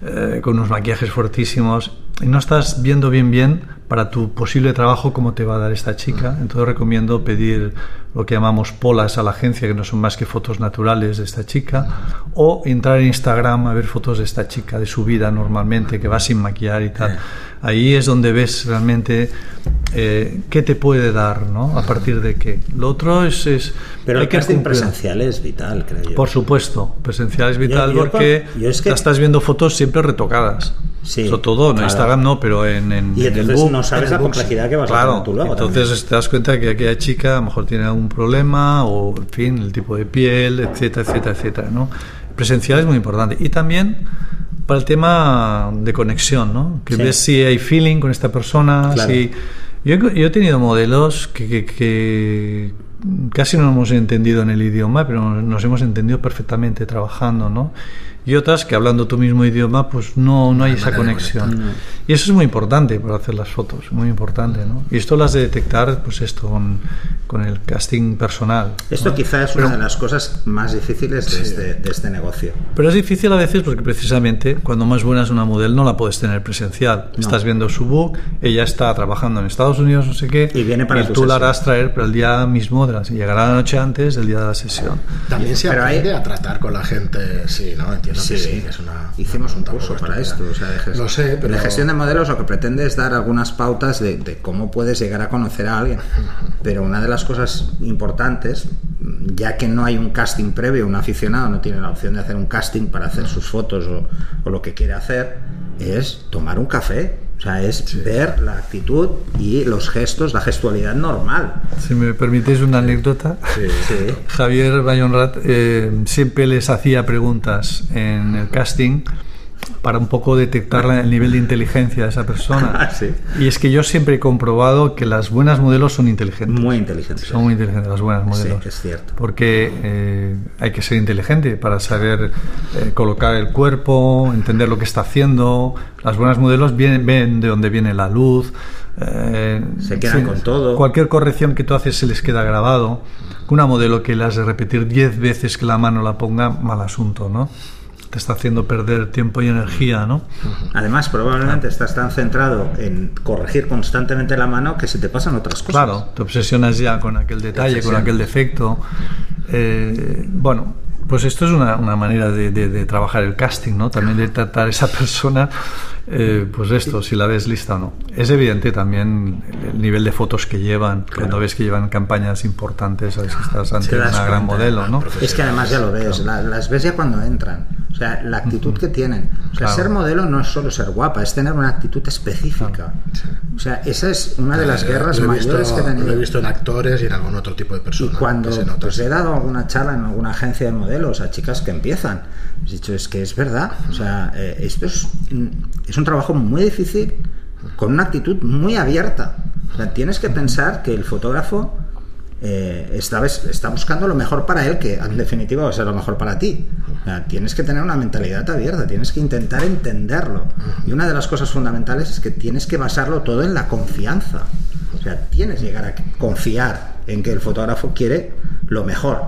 eh, 0.00 0.40
con 0.42 0.54
unos 0.54 0.70
maquillajes 0.70 1.10
fuertísimos, 1.10 1.92
y 2.22 2.26
no 2.26 2.38
estás 2.38 2.82
viendo 2.82 3.10
bien 3.10 3.30
bien 3.30 3.60
para 3.88 4.10
tu 4.10 4.32
posible 4.32 4.72
trabajo 4.72 5.12
cómo 5.12 5.34
te 5.34 5.44
va 5.44 5.56
a 5.56 5.58
dar 5.58 5.70
esta 5.72 5.94
chica. 5.94 6.36
Entonces 6.40 6.66
recomiendo 6.66 7.22
pedir 7.22 7.72
lo 8.14 8.24
que 8.26 8.34
llamamos 8.34 8.72
polas 8.72 9.16
a 9.18 9.22
la 9.22 9.30
agencia, 9.30 9.68
que 9.68 9.74
no 9.74 9.84
son 9.84 10.00
más 10.00 10.16
que 10.16 10.26
fotos 10.26 10.58
naturales 10.58 11.18
de 11.18 11.24
esta 11.24 11.44
chica, 11.46 11.86
o 12.34 12.62
entrar 12.64 12.98
en 13.00 13.08
Instagram 13.08 13.66
a 13.68 13.74
ver 13.74 13.84
fotos 13.84 14.18
de 14.18 14.24
esta 14.24 14.48
chica, 14.48 14.78
de 14.80 14.86
su 14.86 15.04
vida 15.04 15.30
normalmente, 15.30 16.00
que 16.00 16.08
va 16.08 16.18
sin 16.18 16.38
maquillar 16.38 16.82
y 16.82 16.90
tal. 16.90 17.18
Ahí 17.62 17.94
es 17.94 18.06
donde 18.06 18.32
ves 18.32 18.64
realmente 18.66 19.30
eh, 19.94 20.40
qué 20.50 20.62
te 20.62 20.74
puede 20.74 21.12
dar, 21.12 21.42
¿no? 21.46 21.78
A 21.78 21.82
partir 21.82 22.20
de 22.20 22.34
qué. 22.36 22.60
Lo 22.76 22.88
otro 22.88 23.24
es... 23.24 23.46
es 23.46 23.72
Pero 24.04 24.18
hay 24.18 24.24
el 24.24 24.28
casting 24.30 24.56
cumplir. 24.56 24.78
presencial 24.80 25.20
es 25.20 25.42
vital, 25.42 25.84
creo 25.86 26.02
yo. 26.02 26.14
Por 26.14 26.28
supuesto, 26.28 26.96
presencial 27.02 27.50
es 27.50 27.58
vital 27.58 27.92
yo 27.92 28.00
porque 28.00 28.46
con- 28.52 28.62
yo 28.62 28.68
es 28.70 28.82
que- 28.82 28.90
estás 28.90 29.18
viendo 29.18 29.40
fotos 29.40 29.76
siempre 29.76 30.02
retocadas. 30.02 30.74
Sí, 31.02 31.28
Sobre 31.28 31.42
todo, 31.42 31.70
en 31.70 31.76
claro. 31.76 31.86
Instagram 32.06 32.22
no, 32.22 32.40
pero 32.40 32.66
en, 32.66 32.92
en, 32.92 33.12
Y 33.16 33.20
en 33.26 33.32
el 33.34 33.38
entonces 33.40 33.56
book, 33.56 33.70
no 33.72 33.82
sabes 33.82 34.10
la 34.10 34.18
complejidad 34.18 34.68
que 34.68 34.76
vas 34.76 34.90
a 34.90 34.92
Claro, 34.94 35.10
tener 35.12 35.24
tú 35.24 35.32
luego 35.34 35.52
Entonces 35.52 35.88
también. 35.88 36.08
te 36.08 36.14
das 36.14 36.28
cuenta 36.28 36.60
que 36.60 36.70
aquella 36.70 36.98
chica 36.98 37.32
a 37.32 37.36
lo 37.36 37.42
mejor 37.42 37.66
tiene 37.66 37.84
algún 37.84 38.08
problema 38.08 38.84
o, 38.84 39.14
en 39.16 39.28
fin, 39.28 39.58
el 39.58 39.72
tipo 39.72 39.96
de 39.96 40.06
piel, 40.06 40.60
etcétera, 40.60 41.02
etcétera, 41.08 41.34
etcétera, 41.36 41.68
¿no? 41.70 41.90
Presencial 42.34 42.80
es 42.80 42.86
muy 42.86 42.96
importante. 42.96 43.36
Y 43.40 43.48
también 43.48 43.98
para 44.66 44.78
el 44.78 44.84
tema 44.84 45.70
de 45.74 45.92
conexión, 45.92 46.52
¿no? 46.52 46.80
Que 46.84 46.96
Sí. 46.96 47.02
ves 47.02 47.16
si 47.16 47.42
hay 47.42 47.58
feeling 47.58 47.98
con 48.00 48.10
esta 48.10 48.30
persona, 48.30 48.90
Claro. 48.94 49.10
si... 49.10 49.30
Yo, 49.84 49.94
yo 50.10 50.26
he 50.26 50.30
tenido 50.30 50.58
modelos 50.58 51.28
que, 51.28 51.46
que- 51.46 51.64
que 51.64 52.72
casi 53.32 53.56
no 53.56 53.70
hemos 53.70 53.90
entendido 53.90 54.42
en 54.42 54.50
el 54.50 54.62
idioma, 54.62 55.06
pero 55.06 55.42
nos 55.42 55.64
hemos 55.64 55.82
entendido 55.82 56.20
perfectamente 56.20 56.86
trabajando, 56.86 57.48
¿no? 57.48 57.72
Y 58.24 58.34
otras 58.34 58.64
que 58.64 58.74
hablando 58.74 59.06
tu 59.06 59.18
mismo 59.18 59.44
idioma, 59.44 59.88
pues 59.88 60.16
no, 60.16 60.52
no 60.52 60.64
hay 60.64 60.72
esa 60.72 60.92
conexión. 60.96 61.62
Y 62.08 62.12
eso 62.12 62.24
es 62.24 62.34
muy 62.34 62.44
importante 62.44 62.98
para 62.98 63.14
hacer 63.16 63.36
las 63.36 63.48
fotos, 63.50 63.92
muy 63.92 64.08
importante, 64.08 64.66
¿no? 64.66 64.82
Y 64.90 64.96
esto 64.96 65.16
lo 65.16 65.22
has 65.22 65.32
de 65.32 65.42
detectar, 65.42 66.02
pues 66.02 66.20
esto, 66.22 66.48
con, 66.48 66.80
con 67.28 67.42
el 67.46 67.62
casting 67.62 68.16
personal. 68.16 68.72
Esto 68.90 69.10
¿no? 69.10 69.14
quizá 69.14 69.44
es 69.44 69.52
Pero- 69.52 69.68
una 69.68 69.76
de 69.76 69.82
las 69.84 69.96
cosas 69.96 70.42
más 70.44 70.72
difíciles 70.74 71.30
de, 71.30 71.40
este, 71.42 71.74
de 71.74 71.88
este 71.88 72.10
negocio. 72.10 72.50
Pero 72.74 72.88
es 72.88 72.96
difícil 72.96 73.32
a 73.32 73.36
veces 73.36 73.62
porque 73.62 73.82
precisamente 73.82 74.56
cuando 74.56 74.86
más 74.86 75.04
buena 75.04 75.22
es 75.22 75.30
una 75.30 75.44
modelo 75.44 75.76
no 75.76 75.84
la 75.84 75.96
puedes 75.96 76.18
tener 76.18 76.42
presencial. 76.42 77.10
No. 77.14 77.20
Estás 77.20 77.44
viendo 77.44 77.68
su 77.68 77.84
book, 77.84 78.18
ella 78.42 78.64
está 78.64 78.92
trabajando 78.92 79.38
en 79.38 79.46
Estados 79.46 79.78
Unidos, 79.78 80.04
no 80.04 80.14
sé 80.14 80.26
qué, 80.26 80.50
Y 80.52 80.64
viene 80.64 80.84
para 80.84 81.06
tu 81.06 81.12
tú 81.12 81.26
la 81.26 81.36
harás 81.36 81.62
traer 81.62 81.94
para 81.94 82.06
el 82.08 82.12
día 82.12 82.44
mismo, 82.48 82.88
de 82.88 82.92
la, 82.96 83.02
llegará 83.02 83.48
la 83.48 83.54
noche 83.54 83.78
antes 83.78 84.14
del 84.16 84.26
día 84.26 84.40
de 84.40 84.46
la 84.46 84.54
sesión. 84.54 85.00
También 85.28 85.56
se 85.56 85.68
Pero 85.68 85.84
hay- 85.84 85.98
aprende 85.98 86.14
a 86.18 86.22
tratar 86.22 86.58
con 86.58 86.72
la 86.72 86.84
gente, 86.84 87.48
sí, 87.48 87.74
¿no? 87.76 87.92
Entiendo 87.94 88.20
que 88.26 88.36
sí, 88.38 88.60
que 88.62 88.68
es 88.68 88.78
una... 88.78 89.10
Hicimos 89.16 89.54
un 89.54 89.64
curso 89.64 89.96
para 89.96 90.20
esto. 90.20 90.44
O 90.50 90.54
sea, 90.54 90.68
de, 90.68 90.78
gest- 90.78 90.96
Lo 90.96 91.08
sé, 91.08 91.38
pero... 91.40 91.54
de 91.54 91.60
gestión 91.60 91.86
de 91.88 91.94
modelos 91.94 92.28
lo 92.28 92.36
que 92.36 92.44
pretende 92.44 92.84
es 92.86 92.96
dar 92.96 93.14
algunas 93.14 93.52
pautas 93.52 94.00
de, 94.00 94.16
de 94.18 94.38
cómo 94.38 94.70
puedes 94.70 94.98
llegar 94.98 95.20
a 95.22 95.28
conocer 95.28 95.66
a 95.68 95.78
alguien. 95.78 95.98
Pero 96.62 96.82
una 96.82 97.00
de 97.00 97.08
las 97.08 97.24
cosas 97.24 97.70
importantes, 97.80 98.66
ya 99.34 99.56
que 99.56 99.68
no 99.68 99.84
hay 99.84 99.96
un 99.96 100.10
casting 100.10 100.50
previo, 100.52 100.86
un 100.86 100.96
aficionado 100.96 101.48
no 101.48 101.60
tiene 101.60 101.80
la 101.80 101.90
opción 101.90 102.14
de 102.14 102.20
hacer 102.20 102.34
un 102.34 102.46
casting 102.46 102.86
para 102.88 103.06
hacer 103.06 103.28
sus 103.28 103.46
fotos 103.48 103.86
o, 103.86 104.08
o 104.44 104.50
lo 104.50 104.60
que 104.62 104.74
quiere 104.74 104.92
hacer, 104.94 105.38
es 105.78 106.24
tomar 106.30 106.58
un 106.58 106.66
café. 106.66 107.18
Sea, 107.46 107.62
es 107.62 108.02
ver 108.02 108.40
la 108.40 108.54
actitud 108.58 109.08
y 109.38 109.64
los 109.64 109.88
gestos, 109.88 110.34
la 110.34 110.40
gestualidad 110.40 110.96
normal. 110.96 111.62
Si 111.78 111.94
me 111.94 112.12
permitís 112.12 112.60
una 112.60 112.78
anécdota, 112.78 113.38
Sí. 113.54 113.68
Javier 114.26 114.82
Bayonrat 114.82 115.36
eh, 115.44 115.92
siempre 116.06 116.48
les 116.48 116.68
hacía 116.70 117.06
preguntas 117.06 117.84
en 117.94 118.34
el 118.34 118.48
casting 118.50 119.02
para 119.82 119.98
un 119.98 120.06
poco 120.08 120.36
detectar 120.36 120.84
el 120.90 121.10
nivel 121.10 121.32
de 121.32 121.38
inteligencia 121.38 122.04
de 122.04 122.08
esa 122.10 122.24
persona. 122.26 122.72
Ah, 122.78 122.90
sí. 122.90 123.10
Y 123.38 123.46
es 123.48 123.58
que 123.58 123.70
yo 123.70 123.82
siempre 123.82 124.16
he 124.16 124.18
comprobado 124.20 124.94
que 124.94 125.06
las 125.06 125.30
buenas 125.30 125.60
modelos 125.60 125.94
son 125.94 126.08
inteligentes. 126.08 126.60
Muy 126.60 126.76
inteligente. 126.76 127.24
Son 127.24 127.42
muy 127.44 127.52
inteligentes 127.54 127.88
las 127.90 128.00
buenas 128.00 128.24
modelos. 128.26 128.62
Sí, 128.62 128.68
es 128.68 128.80
cierto. 128.80 129.14
Porque 129.16 129.72
eh, 129.82 130.36
hay 130.60 130.72
que 130.72 130.82
ser 130.82 130.98
inteligente 130.98 131.56
para 131.56 131.80
saber 131.80 132.32
eh, 132.76 132.90
colocar 132.94 133.34
el 133.34 133.52
cuerpo, 133.52 134.30
entender 134.34 134.68
lo 134.68 134.78
que 134.78 134.84
está 134.84 135.02
haciendo. 135.02 135.74
Las 136.02 136.16
buenas 136.16 136.38
modelos 136.38 136.76
vienen, 136.76 137.06
ven 137.06 137.40
de 137.40 137.48
dónde 137.48 137.70
viene 137.70 137.94
la 137.94 138.08
luz. 138.08 138.52
eh, 139.00 139.64
Se 139.80 139.98
quedan 139.98 140.24
con 140.24 140.40
todo. 140.40 140.76
Cualquier 140.76 141.08
corrección 141.08 141.54
que 141.54 141.64
tú 141.64 141.74
haces 141.74 141.96
se 141.96 142.06
les 142.06 142.22
queda 142.22 142.42
grabado. 142.42 143.02
Una 143.48 143.66
modelo 143.66 144.02
que 144.02 144.16
le 144.16 144.24
has 144.24 144.36
de 144.36 144.44
repetir 144.44 144.86
10 144.88 145.18
veces 145.18 145.56
que 145.56 145.64
la 145.66 145.78
mano 145.78 146.02
la 146.02 146.18
ponga, 146.18 146.50
mal 146.50 146.80
asunto, 146.80 147.28
¿no? 147.28 147.48
Te 148.16 148.20
está 148.20 148.32
haciendo 148.32 148.66
perder 148.66 149.10
tiempo 149.10 149.42
y 149.42 149.48
energía, 149.48 150.06
¿no? 150.06 150.22
Además, 150.72 151.10
probablemente 151.10 151.68
estás 151.68 151.94
tan 151.94 152.10
centrado 152.10 152.70
en 152.78 153.12
corregir 153.22 153.68
constantemente 153.68 154.38
la 154.38 154.46
mano 154.46 154.78
que 154.78 154.86
se 154.86 154.98
te 154.98 155.10
pasan 155.10 155.36
otras 155.36 155.62
cosas. 155.62 155.84
Claro, 155.84 156.08
te 156.14 156.22
obsesionas 156.22 156.78
ya 156.78 156.98
con 156.98 157.18
aquel 157.18 157.42
detalle, 157.42 157.82
con 157.82 157.94
aquel 157.94 158.16
defecto. 158.16 158.80
Eh, 159.48 160.26
bueno, 160.32 160.76
pues 161.06 161.24
esto 161.24 161.44
es 161.44 161.50
una, 161.50 161.76
una 161.76 161.94
manera 161.94 162.30
de, 162.30 162.50
de, 162.50 162.70
de, 162.70 162.86
trabajar 162.86 163.22
el 163.22 163.36
casting, 163.36 163.74
¿no? 163.76 163.90
También 163.90 164.16
de 164.16 164.28
tratar 164.28 164.68
a 164.68 164.70
esa 164.70 164.86
persona, 164.88 165.50
eh, 166.08 166.46
pues 166.54 166.70
esto, 166.70 167.02
si 167.02 167.16
la 167.16 167.26
ves 167.26 167.46
lista 167.46 167.74
o 167.76 167.78
no. 167.78 167.92
Es 168.16 168.30
evidente 168.30 168.72
también 168.72 169.42
el 169.72 169.80
nivel 169.80 170.04
de 170.04 170.12
fotos 170.12 170.46
que 170.46 170.60
llevan, 170.60 171.02
claro. 171.02 171.20
cuando 171.22 171.38
ves 171.40 171.54
que 171.54 171.64
llevan 171.64 171.88
campañas 171.88 172.44
importantes, 172.44 173.14
sabes 173.14 173.34
que 173.34 173.42
estás 173.42 173.72
ante 173.72 173.96
una 173.96 174.24
gran 174.24 174.44
modelo, 174.46 174.88
¿no? 174.88 175.02
Es 175.20 175.34
que 175.34 175.42
además 175.42 175.70
ya 175.70 175.78
lo 175.80 175.92
ves, 175.92 176.20
la, 176.20 176.42
las 176.42 176.68
ves 176.70 176.82
ya 176.84 176.94
cuando 176.94 177.20
entran. 177.22 177.66
O 177.90 177.98
sea, 177.98 178.20
la 178.22 178.36
actitud 178.38 178.72
uh 178.72 178.74
-huh. 178.74 178.78
que 178.80 178.88
tienen. 178.88 179.30
O 179.52 179.54
sea, 179.54 179.66
claro. 179.68 179.74
ser 179.76 179.88
modelo 179.88 180.26
no 180.26 180.40
es 180.40 180.48
solo 180.48 180.70
ser 180.70 180.90
guapa, 180.90 181.22
es 181.22 181.32
tener 181.32 181.54
una 181.54 181.68
actitud 181.68 182.02
específica. 182.06 182.92
O 183.54 183.58
sea, 183.58 183.76
esa 183.86 184.10
es 184.10 184.34
una 184.36 184.58
de 184.58 184.66
las 184.66 184.82
Eh, 184.82 184.88
guerras 184.88 185.18
mayores 185.20 185.56
visto, 185.56 185.74
que 185.76 185.80
he 185.80 185.84
tenido. 185.84 186.06
Lo 186.08 186.12
he 186.12 186.16
visto 186.16 186.38
en 186.38 186.44
actores 186.46 187.00
y 187.02 187.06
en 187.06 187.12
algún 187.12 187.34
otro 187.36 187.54
tipo 187.56 187.72
de 187.72 187.80
Y 187.80 187.84
personas. 187.84 188.16
cuando 188.18 188.52
se 188.52 188.66
nota. 188.66 188.80
pues, 188.80 188.98
he 188.98 189.08
dado 189.08 189.32
alguna 189.34 189.66
charla 189.66 189.94
en 189.94 190.04
alguna 190.04 190.30
agencia 190.32 190.66
de 190.66 190.72
modelos 190.72 191.22
a 191.22 191.30
chicas 191.30 191.62
que 191.62 191.70
empiezan, 191.70 192.20
he 192.66 192.70
dicho, 192.70 192.92
es 192.92 193.08
que 193.08 193.22
es 193.22 193.34
verdad. 193.34 193.72
O 193.88 193.92
sea, 193.94 194.30
eh, 194.34 194.58
esto 194.60 194.84
es, 194.86 195.08
mm, 195.30 195.46
es 195.96 195.98
un 195.98 196.04
trabajo 196.04 196.34
muy 196.34 196.62
difícil 196.62 197.14
con 197.74 197.94
una 197.94 198.02
actitud 198.02 198.36
muy 198.42 198.76
abierta. 198.76 199.34
O 199.72 199.76
sea, 199.78 199.94
tienes 199.94 200.18
que 200.18 200.28
pensar 200.28 200.82
que 200.82 200.92
el 200.92 201.04
fotógrafo 201.04 201.74
eh, 202.42 203.00
vez 203.22 203.44
está 203.46 203.70
buscando 203.70 204.06
lo 204.06 204.14
mejor 204.14 204.44
para 204.44 204.66
él, 204.66 204.78
que 204.78 204.96
en 204.96 205.16
definitiva 205.16 205.64
va 205.64 205.70
a 205.70 205.72
ser 205.72 205.86
lo 205.86 205.94
mejor 205.94 206.18
para 206.18 206.38
ti. 206.38 206.68
O 207.00 207.04
sea, 207.04 207.24
tienes 207.24 207.54
que 207.54 207.62
tener 207.62 207.82
una 207.82 207.96
mentalidad 207.96 208.48
abierta, 208.50 208.86
tienes 208.86 209.10
que 209.10 209.20
intentar 209.20 209.64
entenderlo. 209.64 210.44
Y 210.86 210.92
una 210.92 211.08
de 211.08 211.14
las 211.14 211.28
cosas 211.28 211.50
fundamentales 211.50 212.10
es 212.10 212.20
que 212.20 212.30
tienes 212.30 212.66
que 212.66 212.76
basarlo 212.76 213.22
todo 213.22 213.42
en 213.42 213.54
la 213.54 213.66
confianza. 213.66 214.42
O 214.98 215.02
sea, 215.02 215.18
tienes 215.30 215.60
que 215.60 215.66
llegar 215.68 215.86
a 215.86 215.94
confiar 216.18 216.96
en 217.06 217.22
que 217.22 217.32
el 217.32 217.40
fotógrafo 217.40 217.94
quiere 217.94 218.34
lo 218.68 218.84
mejor. 218.84 219.22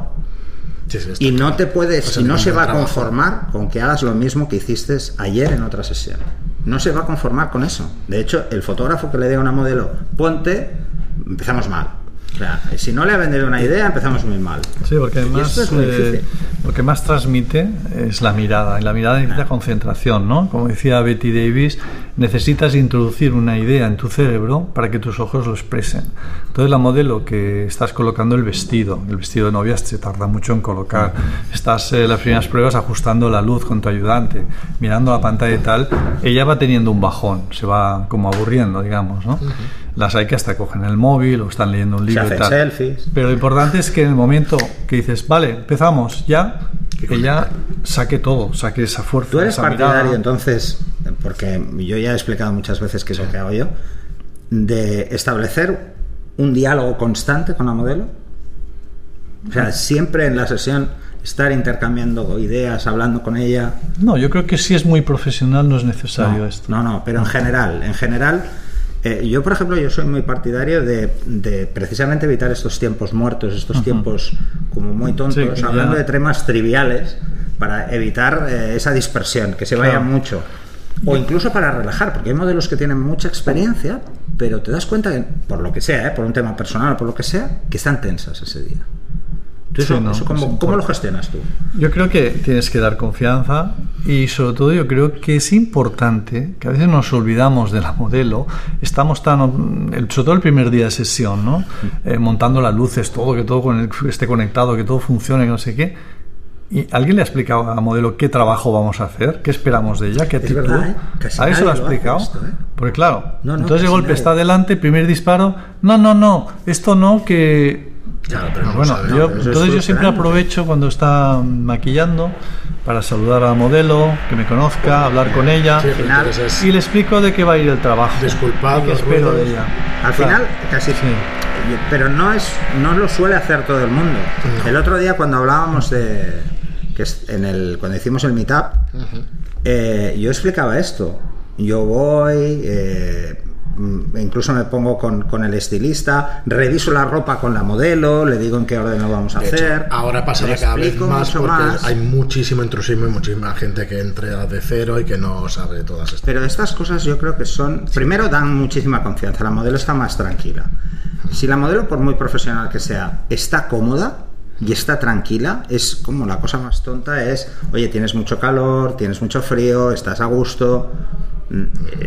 Sí, 0.89 1.01
sí, 1.01 1.13
está 1.13 1.25
Y 1.25 1.31
no 1.31 1.57
te 1.57 1.67
puedes, 1.67 2.05
Pues 2.05 2.17
y 2.19 2.21
el 2.21 2.29
no 2.29 2.37
se 2.37 2.53
va 2.53 2.65
a 2.65 2.73
conformar 2.73 3.49
con 3.53 3.71
que 3.71 3.81
hagas 3.81 4.03
lo 4.03 4.15
mismo 4.15 4.51
que 4.51 4.57
hiciste 4.57 4.99
ayer 5.17 5.53
en 5.53 5.63
otra 5.63 5.83
sesión. 5.83 6.19
No 6.65 6.79
se 6.79 6.93
va 6.93 7.01
a 7.01 7.07
conformar 7.07 7.51
con 7.51 7.65
eso. 7.65 7.91
De 8.09 8.21
hecho, 8.21 8.47
el 8.51 8.63
fotógrafo 8.63 9.11
que 9.11 9.19
le 9.19 9.27
diga 9.29 9.39
a 9.39 9.43
una 9.43 9.53
modelo, 9.53 9.91
ponte, 10.17 10.71
empezamos 11.27 11.69
mal. 11.69 11.89
O 12.35 12.39
sea, 12.39 12.61
si 12.77 12.93
no 12.93 13.05
le 13.05 13.13
ha 13.13 13.17
vendido 13.17 13.47
una 13.47 13.61
idea, 13.61 13.87
empezamos 13.87 14.25
muy 14.25 14.39
mal. 14.39 14.61
Sí, 14.85 14.95
porque 14.99 15.21
esto 15.21 15.63
es 15.63 15.71
eh, 15.73 16.23
lo 16.65 16.73
que 16.73 16.83
más 16.83 17.03
transmite 17.03 17.69
es 17.97 18.23
la 18.23 18.33
mirada, 18.33 18.81
y 18.81 18.85
la 18.85 18.93
mirada 18.93 19.19
necesita 19.19 19.47
concentración, 19.47 20.29
¿no? 20.29 20.49
Como 20.49 20.69
decía 20.69 21.01
Betty 21.01 21.33
Davis, 21.33 21.79
necesitas 22.17 22.75
introducir 22.75 23.33
una 23.33 23.59
idea 23.59 23.87
en 23.87 23.97
tu 23.97 24.09
cerebro 24.09 24.69
para 24.75 24.91
que 24.91 24.99
tus 24.99 25.19
ojos 25.19 25.47
lo 25.47 25.53
expresen. 25.53 26.05
Entonces 26.49 26.71
la 26.71 26.79
modelo 26.79 27.25
que 27.25 27.67
estás 27.67 27.93
colocando 27.93 28.35
el 28.35 28.43
vestido, 28.43 29.01
el 29.09 29.17
vestido 29.17 29.47
de 29.47 29.53
novia 29.53 29.77
se 29.77 29.99
tarda 29.99 30.27
mucho 30.27 30.53
en 30.53 30.61
colocar, 30.61 31.15
estás 31.53 31.93
en 31.93 32.09
las 32.09 32.21
primeras 32.21 32.49
pruebas 32.49 32.75
ajustando 32.75 33.31
la 33.31 33.41
luz 33.41 33.65
con 33.65 33.81
tu 33.81 33.89
ayudante, 33.89 34.45
mirando 34.81 35.13
la 35.13 35.21
pantalla 35.21 35.55
y 35.55 35.59
tal, 35.59 35.89
ella 36.23 36.45
va 36.45 36.59
teniendo 36.59 36.91
un 36.91 37.01
bajón, 37.01 37.45
se 37.53 37.67
va 37.67 38.07
como 38.09 38.29
aburriendo, 38.33 38.83
digamos, 38.83 39.25
¿no? 39.25 39.39
Las 39.99 40.15
hay 40.15 40.27
que 40.29 40.37
hasta 40.37 40.57
cogen 40.57 40.85
el 40.85 40.97
móvil 40.97 41.41
o 41.41 41.49
están 41.49 41.73
leyendo 41.73 41.97
un 41.97 42.05
Se 42.05 42.11
libro 42.11 42.23
y 42.23 42.27
hacen 42.27 42.39
tal. 42.39 42.49
selfies. 42.51 43.09
Pero 43.13 43.27
lo 43.27 43.33
importante 43.33 43.81
es 43.81 43.91
que 43.91 44.03
en 44.03 44.11
el 44.11 44.15
momento 44.15 44.57
que 44.87 44.95
dices, 44.95 45.27
vale, 45.27 45.51
empezamos 45.51 46.25
ya, 46.29 46.61
ella 47.11 47.49
saque 47.83 48.21
todo, 48.21 48.55
saque 48.55 48.85
esa 48.85 49.03
fuerza. 49.03 49.33
Tú 49.33 49.41
eres 49.41 49.55
esa 49.55 49.63
partidario, 49.63 49.97
mirada. 49.97 50.15
entonces, 50.15 50.79
porque 51.21 51.61
yo 51.79 51.97
ya 51.97 52.13
he 52.13 52.15
explicado 52.15 52.53
muchas 52.53 52.79
veces 52.79 53.05
que 53.05 53.13
es 53.15 53.19
lo 53.19 53.29
que 53.29 53.39
hago 53.39 53.51
yo, 53.51 53.67
de 54.51 55.09
establecer 55.11 55.95
un 56.37 56.55
diálogo 56.55 56.97
constante 56.97 57.55
con 57.55 57.67
la 57.67 57.73
modelo. 57.75 58.07
O 59.49 59.53
sea, 59.53 59.73
siempre 59.73 60.27
en 60.27 60.37
la 60.37 60.47
sesión 60.47 60.91
estar 61.25 61.51
intercambiando 61.51 62.39
ideas, 62.39 62.87
hablando 62.87 63.25
con 63.25 63.37
ella. 63.37 63.75
No, 64.01 64.17
yo 64.17 64.31
creo 64.31 64.47
que 64.47 64.59
si 64.59 64.77
es 64.77 64.85
muy 64.87 65.01
profesional 65.01 65.69
no 65.69 65.77
es 65.77 65.83
necesario 65.83 66.39
no, 66.39 66.47
esto. 66.47 66.65
No, 66.69 66.85
no, 66.85 67.03
pero 67.05 67.19
en 67.19 67.27
general, 67.27 67.83
en 67.83 67.95
general, 67.95 68.45
eh, 69.13 69.29
yo 69.29 69.43
por 69.43 69.53
ejemplo, 69.53 69.77
yo 69.77 69.91
soy 69.91 70.05
muy 70.05 70.23
partidario 70.23 70.83
de, 70.83 71.13
de 71.27 71.67
precisamente 71.67 72.27
evitar 72.27 72.51
estos 72.51 72.79
tiempos 72.79 73.13
muertos, 73.13 73.55
estos 73.55 73.83
tiempos 73.83 74.33
como 74.73 74.93
muy 74.95 75.13
tontos, 75.15 75.35
Sí, 75.59 75.65
hablando 75.65 75.93
ya- 75.95 75.99
de 75.99 76.05
temas 76.05 76.45
triviales 76.47 77.17
para 77.59 77.93
evitar 77.95 78.47
eh, 78.49 78.77
esa 78.77 78.93
dispersión, 78.93 79.55
que 79.55 79.67
se 79.67 79.77
vaya 79.77 79.93
Claro. 79.93 80.05
mucho. 80.07 80.43
O 81.07 81.17
incluso 81.17 81.53
para 81.53 81.71
relajar, 81.71 82.13
porque 82.13 82.31
hay 82.31 82.35
modelos 82.37 82.67
que 82.69 82.77
tienen 82.77 82.99
mucha 83.01 83.29
experiencia, 83.29 84.01
pero 84.37 84.61
te 84.63 84.73
das 84.73 84.85
cuenta, 84.85 85.13
que, 85.13 85.25
por 85.47 85.61
lo 85.61 85.73
que 85.73 85.81
sea, 85.81 86.09
¿eh? 86.09 86.11
por 86.11 86.25
un 86.25 86.33
tema 86.33 86.57
personal 86.57 86.95
o 86.95 86.97
por 86.97 87.07
lo 87.07 87.15
que 87.15 87.23
sea, 87.23 87.61
que 87.71 87.77
están 87.77 88.01
tensas 88.01 88.43
ese 88.43 88.63
día. 88.65 88.79
¿Tú 89.87 89.95
Sí, 89.95 90.01
no, 90.01 90.11
eso 90.11 90.23
es 90.23 90.27
cómo, 90.27 90.41
¿Cómo 90.41 90.53
importante. 90.53 90.77
lo 90.77 90.83
gestionas 90.83 91.29
tú? 91.29 91.39
Yo 91.79 91.91
creo 91.91 92.09
que 92.09 92.31
tienes 92.31 92.69
que 92.69 92.81
dar 92.81 92.97
confianza 92.97 93.73
y 94.05 94.27
sobre 94.27 94.57
todo 94.57 94.73
yo 94.73 94.87
creo 94.89 95.13
que 95.21 95.37
es 95.37 95.53
importante, 95.53 96.55
que 96.59 96.67
a 96.69 96.73
veces 96.73 96.89
nos 96.89 97.13
olvidamos 97.13 97.71
de 97.71 97.81
la 97.81 97.93
modelo, 97.93 98.47
estamos 98.83 99.23
tan, 99.23 99.91
el- 99.95 100.11
sobre 100.11 100.25
todo 100.25 100.35
el 100.35 100.41
primer 100.41 100.71
día 100.71 100.87
de 100.87 100.91
sesión, 100.91 101.45
¿no? 101.45 101.65
Eh, 102.05 102.19
montando 102.19 102.61
las 102.61 102.75
luces, 102.75 103.11
todo, 103.13 103.35
que 103.37 103.45
todo 103.45 103.63
con 103.63 103.79
el- 103.79 103.91
esté 104.09 104.27
conectado, 104.27 104.75
que 104.77 104.83
todo 104.85 104.99
funcione, 104.99 105.45
que 105.45 105.51
no 105.51 105.59
sé 105.59 105.77
qué. 105.77 105.95
¿Y 106.71 106.87
alguien 106.93 107.17
le 107.17 107.23
ha 107.23 107.25
explicado 107.25 107.71
a 107.71 107.75
la 107.75 107.81
modelo 107.81 108.17
qué 108.19 108.29
trabajo 108.29 108.73
vamos 108.73 109.01
a 109.01 109.05
hacer? 109.05 109.41
¿Qué 109.43 109.51
esperamos 109.51 110.01
de 110.01 110.09
ella? 110.11 110.29
¿Qué 110.29 110.37
Es 110.37 110.43
actitud? 110.43 110.61
verdad, 110.63 110.89
¿eh? 110.91 110.97
Casi 111.19 111.41
¿A 111.41 111.49
eso 111.49 111.65
lo 111.65 111.71
ha 111.71 111.75
explicado? 111.75 112.19
esto, 112.19 112.39
¿eh? 112.45 112.51
Porque 112.75 112.93
claro, 112.93 113.25
No, 113.43 113.53
no, 113.55 113.61
entonces 113.63 113.83
casi 113.85 113.91
golpe 113.91 114.09
nadie. 114.09 114.15
está 114.19 114.31
adelante, 114.33 114.77
primer 114.77 115.07
disparo, 115.07 115.55
no, 115.83 115.97
no, 115.97 116.13
no, 116.15 116.49
esto 116.67 116.95
no, 116.95 117.25
que 117.25 117.88
Claro, 118.29 118.49
pero 118.53 118.67
no 118.67 118.73
bueno, 118.75 118.97
sabe, 118.97 119.09
yo, 119.11 119.31
entonces 119.31 119.75
yo 119.75 119.83
siempre 119.83 120.07
aprovecho 120.07 120.67
cuando 120.67 120.89
está 120.89 121.41
maquillando 121.43 122.31
para 122.85 123.01
saludar 123.03 123.43
a 123.43 123.47
la 123.49 123.55
modelo, 123.55 124.13
que 124.29 124.37
me 124.37 124.47
conozca, 124.47 125.07
hablar 125.07 125.33
con 125.33 125.49
ella 125.49 125.81
Sí, 125.81 125.89
final- 125.97 126.27
y 126.65 126.73
le 126.73 126.79
explico 126.79 127.21
de 127.21 127.33
qué 127.33 127.45
va 127.45 127.55
a 127.55 127.59
ir 127.59 127.69
el 127.69 127.81
trabajo. 127.81 128.13
Disculpad 128.23 128.83
qué 128.85 128.93
espero 128.93 129.33
de 129.33 129.43
ella. 129.51 129.65
Al 130.05 130.13
Claro. 130.15 130.33
final, 130.37 130.49
casi 130.71 130.93
Sí. 130.93 130.99
Pero 131.91 132.09
no 132.09 132.33
es 132.33 132.51
no 132.83 132.95
lo 132.95 133.09
suele 133.09 133.35
hacer 133.35 133.67
todo 133.67 133.83
el 133.85 133.91
mundo. 133.91 134.19
No. 134.63 134.69
El 134.71 134.77
otro 134.77 134.97
día 134.97 135.15
cuando 135.17 135.39
hablábamos 135.39 135.91
de 135.91 136.41
que 136.97 137.05
en 137.29 137.45
el 137.45 137.77
cuando 137.79 137.97
hicimos 137.99 138.25
el 138.25 138.33
meetup, 138.33 138.67
eh, 139.65 140.17
yo 140.19 140.31
explicaba 140.31 140.79
esto. 140.79 141.19
Yo 141.59 141.85
voy, 141.85 142.63
eh, 142.65 143.43
incluso 144.19 144.53
me 144.53 144.65
pongo 144.65 144.99
con, 144.99 145.23
con 145.23 145.45
el 145.45 145.55
estilista, 145.55 146.43
reviso 146.47 146.91
la 146.91 147.05
ropa 147.05 147.39
con 147.41 147.55
la 147.55 147.63
modelo, 147.63 148.25
le 148.25 148.39
digo 148.39 148.57
en 148.59 148.67
qué 148.67 148.79
orden 148.79 149.01
lo 149.01 149.11
vamos 149.11 149.37
a 149.37 149.41
De 149.41 149.47
hecho, 149.47 149.57
hacer. 149.57 149.87
ahora 149.91 150.25
pasará 150.25 150.57
cada 150.57 150.75
vez 150.75 150.99
más 151.01 151.31
porque 151.31 151.47
más. 151.47 151.85
hay 151.85 151.97
muchísimo 151.97 152.63
intrusismo 152.63 153.07
y 153.07 153.11
muchísima 153.11 153.55
gente 153.55 153.87
que 153.87 154.01
entra 154.01 154.47
de 154.47 154.61
cero 154.61 154.99
y 155.01 155.05
que 155.05 155.17
no 155.19 155.49
sabe 155.49 155.85
todas 155.85 156.09
estas 156.09 156.23
Pero 156.23 156.45
estas 156.45 156.73
cosas 156.73 157.05
yo 157.05 157.19
creo 157.19 157.37
que 157.37 157.45
son, 157.45 157.85
primero 157.95 158.29
dan 158.29 158.55
muchísima 158.55 159.03
confianza, 159.03 159.45
la 159.45 159.51
modelo 159.51 159.77
está 159.77 159.95
más 159.95 160.17
tranquila. 160.17 160.65
Si 161.31 161.47
la 161.47 161.57
modelo, 161.57 161.87
por 161.89 161.99
muy 161.99 162.15
profesional 162.15 162.69
que 162.69 162.81
sea, 162.81 163.23
está 163.29 163.69
cómoda 163.69 164.25
y 164.61 164.73
está 164.73 164.99
tranquila, 164.99 165.63
es 165.69 165.95
como 165.97 166.27
la 166.27 166.41
cosa 166.41 166.59
más 166.59 166.83
tonta 166.83 167.23
es, 167.31 167.49
oye, 167.73 167.89
tienes 167.89 168.15
mucho 168.15 168.41
calor, 168.41 168.97
tienes 168.97 169.21
mucho 169.23 169.41
frío, 169.43 169.93
estás 169.93 170.21
a 170.21 170.25
gusto. 170.25 170.91
Mm, 171.51 171.65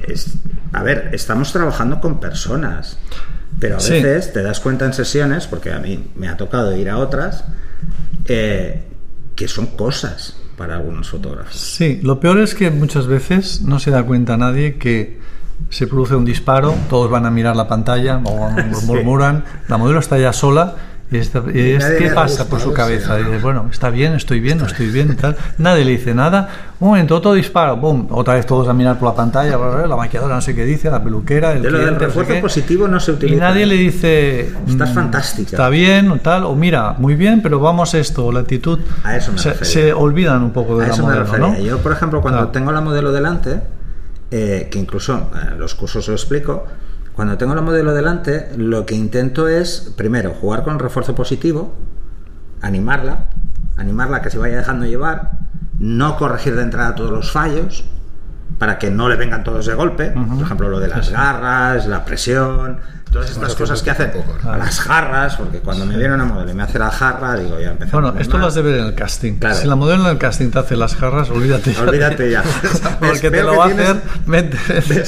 es- 0.07 0.35
a 0.73 0.83
ver, 0.83 1.09
estamos 1.13 1.51
trabajando 1.51 1.99
con 1.99 2.19
personas, 2.19 2.97
pero 3.59 3.77
a 3.77 3.79
Sí. 3.79 3.93
veces 3.93 4.33
te 4.33 4.41
das 4.43 4.59
cuenta 4.59 4.85
en 4.85 4.93
sesiones, 4.93 5.47
porque 5.47 5.71
a 5.71 5.79
mí 5.79 6.11
me 6.15 6.27
ha 6.29 6.37
tocado 6.37 6.75
ir 6.75 6.89
a 6.89 6.97
otras, 6.97 7.43
eh, 8.25 8.83
que 9.35 9.47
son 9.47 9.67
cosas 9.67 10.35
para 10.57 10.75
algunos 10.75 11.09
fotógrafos. 11.09 11.55
Sí, 11.55 11.99
lo 12.03 12.19
peor 12.19 12.39
es 12.39 12.53
que 12.53 12.69
muchas 12.69 13.07
veces 13.07 13.61
no 13.61 13.79
se 13.79 13.89
da 13.91 14.03
cuenta 14.03 14.37
nadie 14.37 14.75
que 14.77 15.19
se 15.69 15.87
produce 15.87 16.15
un 16.15 16.25
disparo, 16.25 16.75
todos 16.89 17.09
van 17.09 17.25
a 17.25 17.31
mirar 17.31 17.55
la 17.55 17.67
pantalla, 17.67 18.19
Sí. 18.75 18.85
murmuran, 18.85 19.43
la 19.67 19.77
modelo 19.77 19.99
está 19.99 20.17
ya 20.19 20.33
sola. 20.33 20.75
Y, 21.11 21.17
y 21.17 21.71
es, 21.71 21.83
¿Qué 21.99 22.09
pasa 22.15 22.47
por 22.47 22.61
su 22.61 22.71
cabeza? 22.71 23.19
Y 23.19 23.23
dice, 23.23 23.35
no. 23.35 23.41
bueno, 23.41 23.67
está 23.69 23.89
bien, 23.89 24.13
estoy 24.13 24.39
bien, 24.39 24.59
no 24.59 24.65
estoy 24.65 24.87
bien 24.89 25.11
y 25.11 25.15
tal. 25.15 25.35
Nadie 25.57 25.83
le 25.83 25.91
dice 25.91 26.13
nada. 26.13 26.47
Un 26.79 26.87
momento, 26.87 27.17
otro 27.17 27.33
disparo, 27.33 27.75
boom, 27.75 28.07
otra 28.11 28.35
vez 28.35 28.45
todos 28.45 28.67
a 28.69 28.73
mirar 28.73 28.97
por 28.97 29.09
la 29.09 29.15
pantalla, 29.15 29.57
la 29.87 29.95
maquilladora 29.97 30.35
no 30.35 30.41
sé 30.41 30.55
qué 30.55 30.63
dice, 30.63 30.89
la 30.89 31.03
peluquera, 31.03 31.51
el 31.51 31.63
De 31.63 31.69
lo 31.69 31.77
del 31.79 31.87
cliente, 31.89 32.05
no 32.05 32.11
sé 32.13 32.19
refuerzo 32.19 32.41
positivo 32.41 32.87
no 32.87 32.99
se 33.01 33.11
Y 33.11 33.15
utiliza. 33.15 33.43
nadie 33.43 33.65
le 33.65 33.75
dice. 33.75 34.49
Estás 34.67 34.91
mm, 34.91 34.93
fantástica. 34.93 35.49
Está 35.51 35.67
bien, 35.67 36.09
o 36.11 36.17
tal, 36.17 36.45
o 36.45 36.55
mira, 36.55 36.95
muy 36.97 37.15
bien, 37.15 37.41
pero 37.41 37.59
vamos 37.59 37.93
esto, 37.93 38.31
la 38.31 38.39
actitud. 38.39 38.79
A 39.03 39.17
eso 39.17 39.33
me 39.33 39.37
se, 39.37 39.65
se 39.65 39.91
olvidan 39.93 40.41
un 40.43 40.51
poco 40.51 40.77
de 40.77 40.85
A 40.85 40.87
la 40.87 40.93
eso 40.93 41.03
modelo, 41.03 41.25
me. 41.25 41.37
¿no? 41.39 41.59
Yo, 41.59 41.79
por 41.79 41.91
ejemplo, 41.91 42.21
cuando 42.21 42.39
Claro. 42.39 42.51
tengo 42.51 42.71
la 42.71 42.79
modelo 42.79 43.11
delante, 43.11 43.59
eh, 44.31 44.69
que 44.71 44.79
incluso 44.79 45.29
en 45.51 45.59
los 45.59 45.75
cursos 45.75 46.07
lo 46.07 46.13
explico, 46.13 46.65
cuando 47.13 47.37
tengo 47.37 47.55
la 47.55 47.61
modelo 47.61 47.93
delante, 47.93 48.51
lo 48.57 48.85
que 48.85 48.95
intento 48.95 49.47
es, 49.47 49.93
primero, 49.97 50.31
jugar 50.31 50.63
con 50.63 50.73
el 50.73 50.79
refuerzo 50.79 51.13
positivo, 51.13 51.75
animarla, 52.61 53.25
animarla 53.77 54.17
a 54.17 54.21
que 54.21 54.29
se 54.29 54.37
vaya 54.37 54.57
dejando 54.57 54.85
llevar, 54.85 55.31
no 55.79 56.17
corregir 56.17 56.55
de 56.55 56.63
entrada 56.63 56.95
todos 56.95 57.11
los 57.11 57.31
fallos 57.31 57.83
para 58.57 58.77
que 58.77 58.91
no 58.91 59.09
le 59.09 59.15
vengan 59.15 59.43
todos 59.43 59.65
de 59.65 59.73
golpe, 59.73 60.11
por 60.11 60.43
ejemplo 60.43 60.69
lo 60.69 60.79
de 60.79 60.87
las 60.87 61.09
garras, 61.09 61.87
la 61.87 62.05
presión, 62.05 62.77
todas 63.11 63.29
estas 63.29 63.55
cosas 63.55 63.81
que 63.81 63.91
hacen 63.91 64.11
las 64.43 64.79
jarras, 64.79 65.35
porque 65.35 65.59
cuando 65.59 65.85
me 65.85 65.97
viene 65.97 66.13
una 66.13 66.25
modelo 66.25 66.51
y 66.51 66.53
me 66.53 66.63
hace 66.63 66.79
la 66.79 66.89
jarra, 66.89 67.35
digo, 67.35 67.59
ya 67.59 67.71
empezamos. 67.71 68.11
Bueno, 68.11 68.19
esto 68.19 68.37
lo 68.37 68.47
has 68.47 68.55
de 68.55 68.61
ver 68.61 68.79
en 68.79 68.85
el 68.85 68.95
casting. 68.95 69.33
Si 69.53 69.67
la 69.67 69.75
modelo 69.75 70.05
en 70.05 70.11
el 70.11 70.17
casting 70.17 70.49
te 70.49 70.59
hace 70.59 70.75
las 70.75 70.95
jarras, 70.95 71.29
olvídate. 71.29 71.75
Olvídate 71.77 72.31
ya. 72.31 72.43
porque 72.99 73.29
te 73.29 73.43
lo 73.43 73.57
va 73.57 73.65
a 73.65 73.67
hacer 73.67 74.01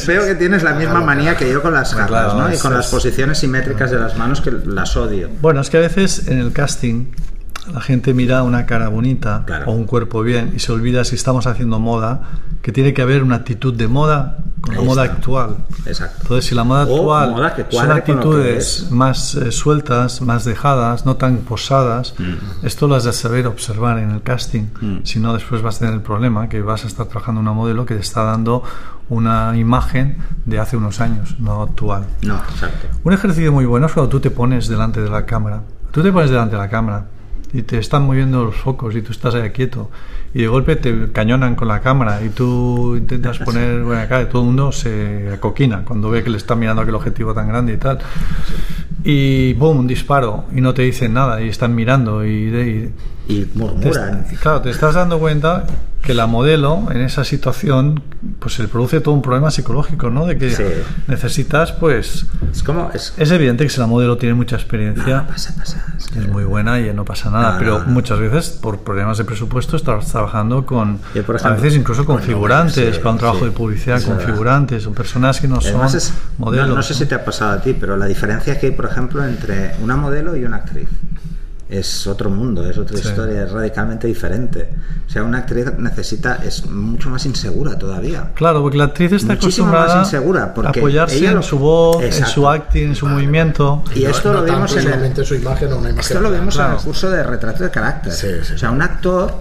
Veo 0.08 0.26
que 0.26 0.36
tienes 0.36 0.64
la 0.64 0.74
misma 0.74 1.02
manía 1.02 1.36
que 1.38 1.50
yo 1.50 1.62
con 1.62 1.74
las 1.74 1.94
jarras, 1.94 2.36
¿no? 2.36 2.54
Y 2.54 2.58
con 2.58 2.74
las 2.74 2.88
posiciones 2.88 3.40
simétricas 3.40 3.92
de 3.92 4.00
las 4.00 4.18
manos 4.18 4.42
que 4.42 4.52
las 4.52 4.96
odio. 4.98 5.30
Bueno, 5.42 5.62
es 5.62 5.70
que 5.70 5.78
a 5.78 5.82
veces 5.82 6.28
en 6.28 6.40
el 6.40 6.52
casting 6.52 7.06
la 7.72 7.82
gente 7.82 8.14
mira 8.14 8.44
una 8.44 8.66
cara 8.66 8.90
bonita 8.90 9.46
o 9.66 9.72
un 9.72 9.86
cuerpo 9.86 10.22
bien 10.22 10.54
y 10.56 10.60
se 10.60 10.72
olvida 10.72 11.04
si 11.06 11.16
estamos 11.16 11.48
haciendo 11.48 11.80
moda 11.80 12.22
que 12.62 12.72
tiene 12.72 12.94
que 12.94 13.02
haber 13.02 13.24
una 13.24 13.38
actitud 13.38 13.74
de 13.74 13.88
moda 13.88 14.38
con 14.62 14.76
la 14.76 14.82
moda 14.82 15.04
actual. 15.04 15.58
Exacto. 15.86 16.20
Entonces, 16.22 16.46
si 16.46 16.56
la 16.56 16.64
moda 16.64 16.84
actual 16.84 17.66
son 17.70 17.92
actitudes 17.92 18.88
más 18.92 19.36
eh, 19.36 19.52
sueltas, 19.52 20.22
más 20.22 20.46
dejadas, 20.46 21.06
no 21.06 21.18
tan 21.18 21.40
posadas, 21.40 22.16
mm. 22.18 22.66
esto 22.66 22.88
lo 22.88 22.96
has 22.96 23.04
de 23.04 23.12
saber 23.12 23.48
observar 23.48 24.00
en 24.00 24.12
el 24.12 24.22
casting. 24.22 24.68
Mm. 24.80 24.98
Si 25.04 25.20
no, 25.20 25.34
después 25.34 25.62
vas 25.62 25.76
a 25.76 25.80
tener 25.80 25.94
el 25.94 26.02
problema 26.02 26.48
que 26.48 26.62
vas 26.62 26.86
a 26.86 26.88
estar 26.88 27.08
trabajando 27.08 27.42
una 27.42 27.52
modelo 27.52 27.86
que 27.86 27.96
te 27.96 28.02
está 28.02 28.24
dando 28.24 28.64
una 29.10 29.58
imagen 29.58 30.18
de 30.46 30.60
hace 30.60 30.78
unos 30.78 31.02
años, 31.02 31.36
no 31.40 31.62
actual. 31.62 32.06
No, 32.22 32.38
exacto. 32.38 32.88
Un 33.04 33.12
ejercicio 33.12 33.52
muy 33.52 33.66
bueno 33.66 33.88
es 33.88 33.92
cuando 33.92 34.10
tú 34.10 34.22
te 34.22 34.32
pones 34.32 34.70
delante 34.70 35.02
de 35.02 35.10
la 35.10 35.26
cámara. 35.26 35.64
Tú 35.92 36.02
te 36.02 36.14
pones 36.14 36.30
delante 36.30 36.56
de 36.56 36.62
la 36.62 36.70
cámara 36.70 37.08
y 37.54 37.62
te 37.62 37.78
están 37.78 38.06
moviendo 38.06 38.44
los 38.44 38.56
focos 38.56 38.96
y 38.96 39.02
tú 39.02 39.12
estás 39.12 39.36
ahí 39.36 39.52
quieto. 39.52 39.92
Y 40.34 40.42
de 40.42 40.48
golpe 40.48 40.76
te 40.76 41.12
cañonan 41.12 41.56
con 41.56 41.68
la 41.68 41.80
cámara 41.82 42.24
y 42.24 42.30
tú 42.30 42.96
intentas 42.98 43.38
poner 43.38 43.84
bueno 43.84 44.02
acá 44.02 44.28
todo 44.28 44.42
el 44.42 44.48
mundo 44.48 44.72
se 44.72 45.32
acoquina 45.32 45.86
cuando 45.86 46.10
ve 46.10 46.24
que 46.24 46.32
le 46.32 46.38
están 46.38 46.58
mirando 46.58 46.82
aquel 46.82 46.96
objetivo 46.96 47.34
tan 47.34 47.48
grande 47.48 47.74
y 47.74 47.78
tal. 47.78 48.00
Y 49.04 49.54
boom 49.54 49.80
un 49.80 49.88
disparo 49.88 50.46
y 50.56 50.62
no 50.62 50.74
te 50.74 50.82
dicen 50.82 51.14
nada 51.14 51.42
y 51.42 51.50
están 51.50 51.76
mirando 51.76 52.26
y, 52.26 52.30
y, 52.30 52.90
murmuran. 53.54 54.26
Claro 54.42 54.62
te 54.62 54.70
estás 54.70 54.96
dando 54.96 55.20
cuenta 55.20 55.66
que 56.04 56.14
la 56.14 56.28
modelo 56.28 56.88
en 56.92 57.02
esa 57.02 57.24
situación 57.24 58.04
pues 58.40 58.56
se 58.56 58.62
le 58.62 58.68
produce 58.68 59.00
todo 59.00 59.14
un 59.14 59.22
problema 59.22 59.50
psicológico, 59.52 60.10
¿no? 60.10 60.26
De 60.26 60.38
que 60.38 60.84
necesitas, 61.08 61.72
pues... 61.72 62.26
Es 62.52 62.62
como... 62.62 62.92
Es... 62.94 63.14
evidente 63.32 63.64
que 63.64 63.70
si 63.70 63.80
la 63.80 63.88
modelo 63.88 64.18
tiene 64.18 64.36
mucha 64.36 64.58
experiencia, 64.58 65.26
es, 65.34 66.28
muy 66.30 66.44
buena 66.44 66.80
y 66.82 66.94
no 66.94 67.06
pasa 67.06 67.30
nada, 67.30 67.58
pero 67.58 67.86
muchas 67.88 68.20
veces 68.20 68.50
por 68.50 68.80
problemas 68.80 69.18
de 69.18 69.24
presupuesto 69.24 69.78
estás 69.78 70.06
trabajando 70.08 70.66
con... 70.66 71.00
a 71.44 71.50
veces 71.52 71.76
incluso 71.76 72.06
con 72.06 72.22
figurantes, 72.22 73.00
para 73.00 73.12
un 73.12 73.18
trabajo 73.18 73.46
de 73.46 73.52
publicidad 73.52 74.04
con 74.04 74.20
figurantes, 74.20 74.86
o 74.86 74.92
personas 74.92 75.40
que 75.40 75.48
no 75.48 75.62
son 75.62 75.82
modelos. 76.38 76.68
No, 76.68 76.76
no 76.76 76.84
sé 76.84 76.94
si 76.94 77.06
te 77.06 77.16
ha 77.16 77.24
pasado 77.24 77.54
a 77.54 77.62
ti, 77.62 77.74
pero 77.80 77.96
la 77.96 78.08
diferencia 78.08 78.60
que 78.60 78.68
hay, 78.68 78.72
por 78.74 78.86
ejemplo, 78.86 79.26
entre 79.26 79.72
una 79.82 79.96
modelo 79.96 80.36
y 80.36 80.44
una 80.44 80.58
actriz 80.58 80.90
es 81.74 82.08
otro 82.08 82.30
mundo, 82.30 82.70
es 82.70 82.78
otra 82.78 82.98
historia, 82.98 83.44
es 83.44 83.52
radicalmente 83.52 84.08
diferente. 84.08 84.70
O 85.08 85.10
sea, 85.10 85.24
una 85.24 85.40
actriz 85.40 85.66
necesita, 85.78 86.36
es 86.44 86.66
mucho 86.66 87.10
más 87.10 87.26
insegura 87.26 87.78
todavía. 87.78 88.32
Claro, 88.36 88.62
porque 88.62 88.78
la 88.78 88.86
actriz 88.86 89.12
está 89.14 89.34
acostumbrada 89.34 90.00
insegura 90.00 90.54
porque 90.54 90.80
a 90.80 90.82
apoyarse 90.82 91.26
en 91.26 91.44
su 91.44 91.58
voz, 91.58 92.04
en 92.04 92.26
su 92.26 92.48
acting, 92.48 92.90
en 92.90 92.96
su 92.96 93.08
movimiento. 93.08 93.84
Y 93.96 94.06
esto 94.06 94.34
lo 94.34 94.44
vemos 94.44 94.76
en 94.76 94.88
el, 94.88 95.26
su 95.26 95.36
imagen 95.36 95.72
o 95.74 95.78
una 95.78 95.90
imagen 95.90 96.00
Esto 96.00 96.22
lo 96.22 96.32
vemos 96.32 96.56
en 96.58 96.72
el 96.72 96.78
curso 96.78 97.10
de 97.10 97.24
retrato 97.24 97.64
de 97.64 97.72
carácter. 97.72 98.14
o 98.14 98.58
sea, 98.58 98.72
un 98.72 98.82
actor 98.82 99.34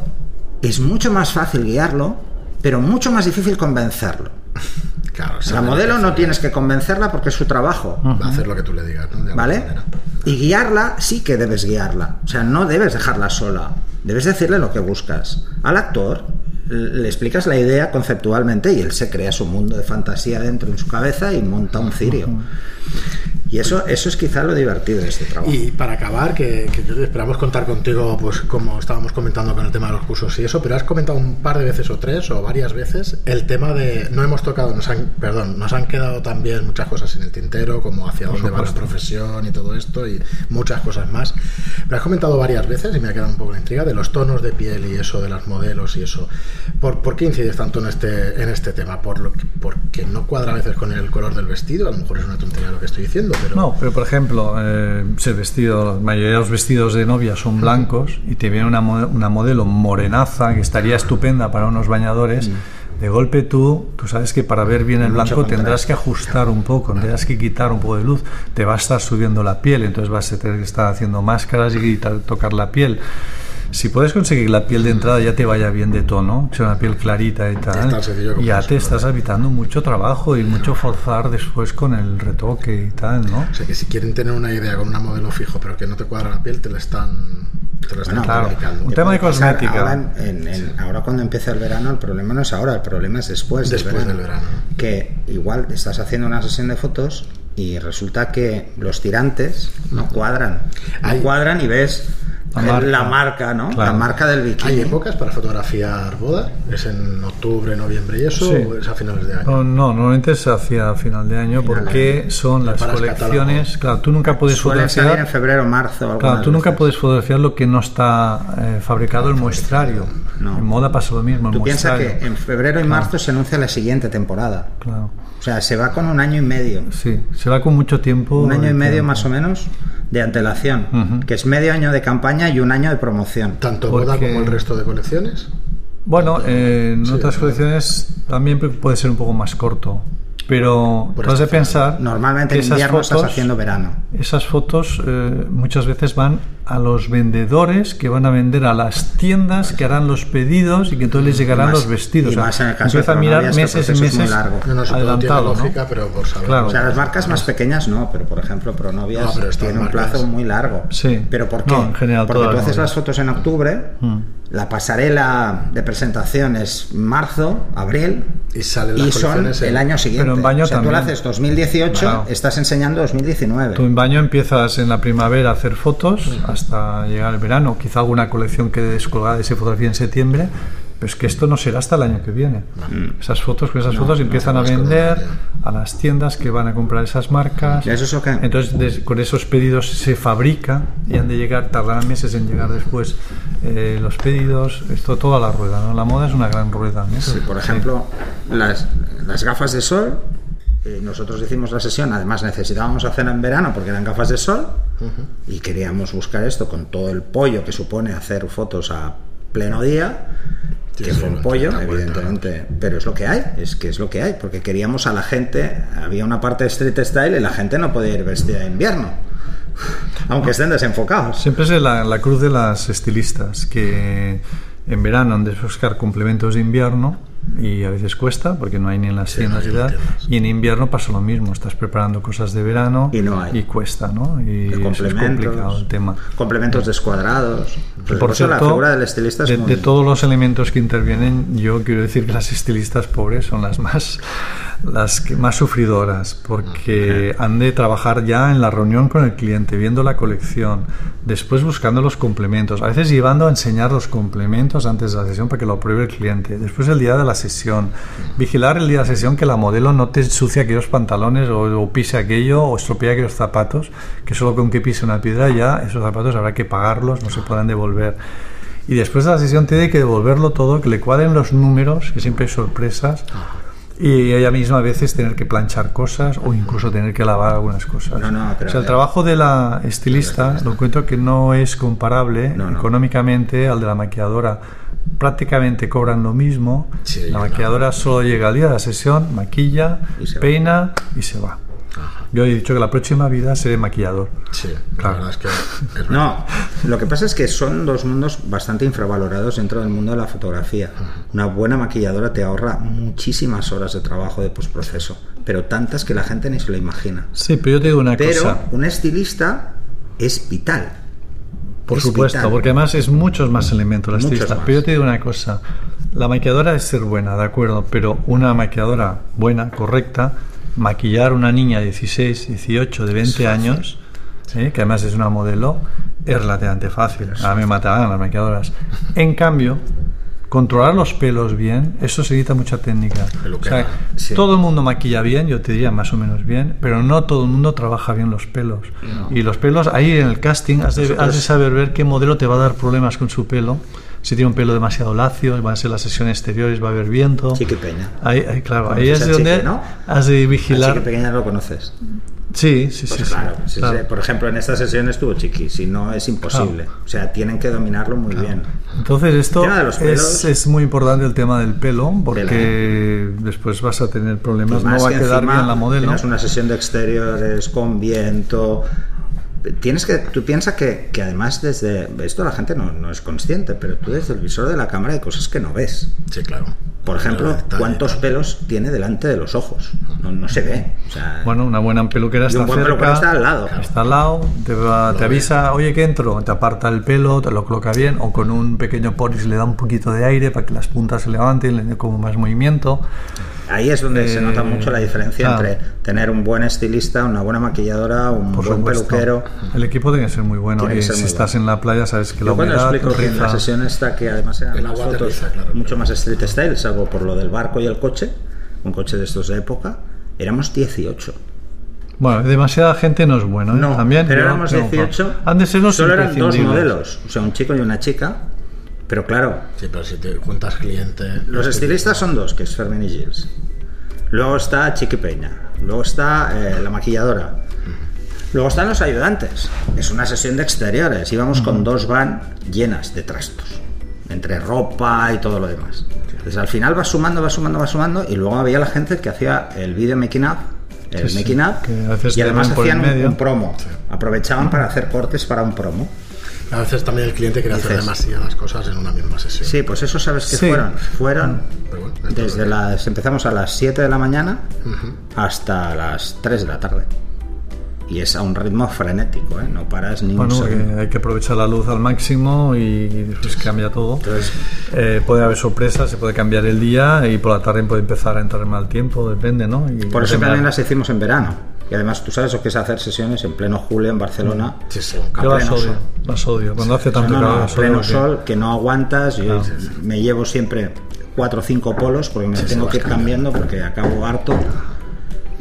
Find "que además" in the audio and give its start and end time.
324.75-325.03, 371.13-371.63, 404.15-404.61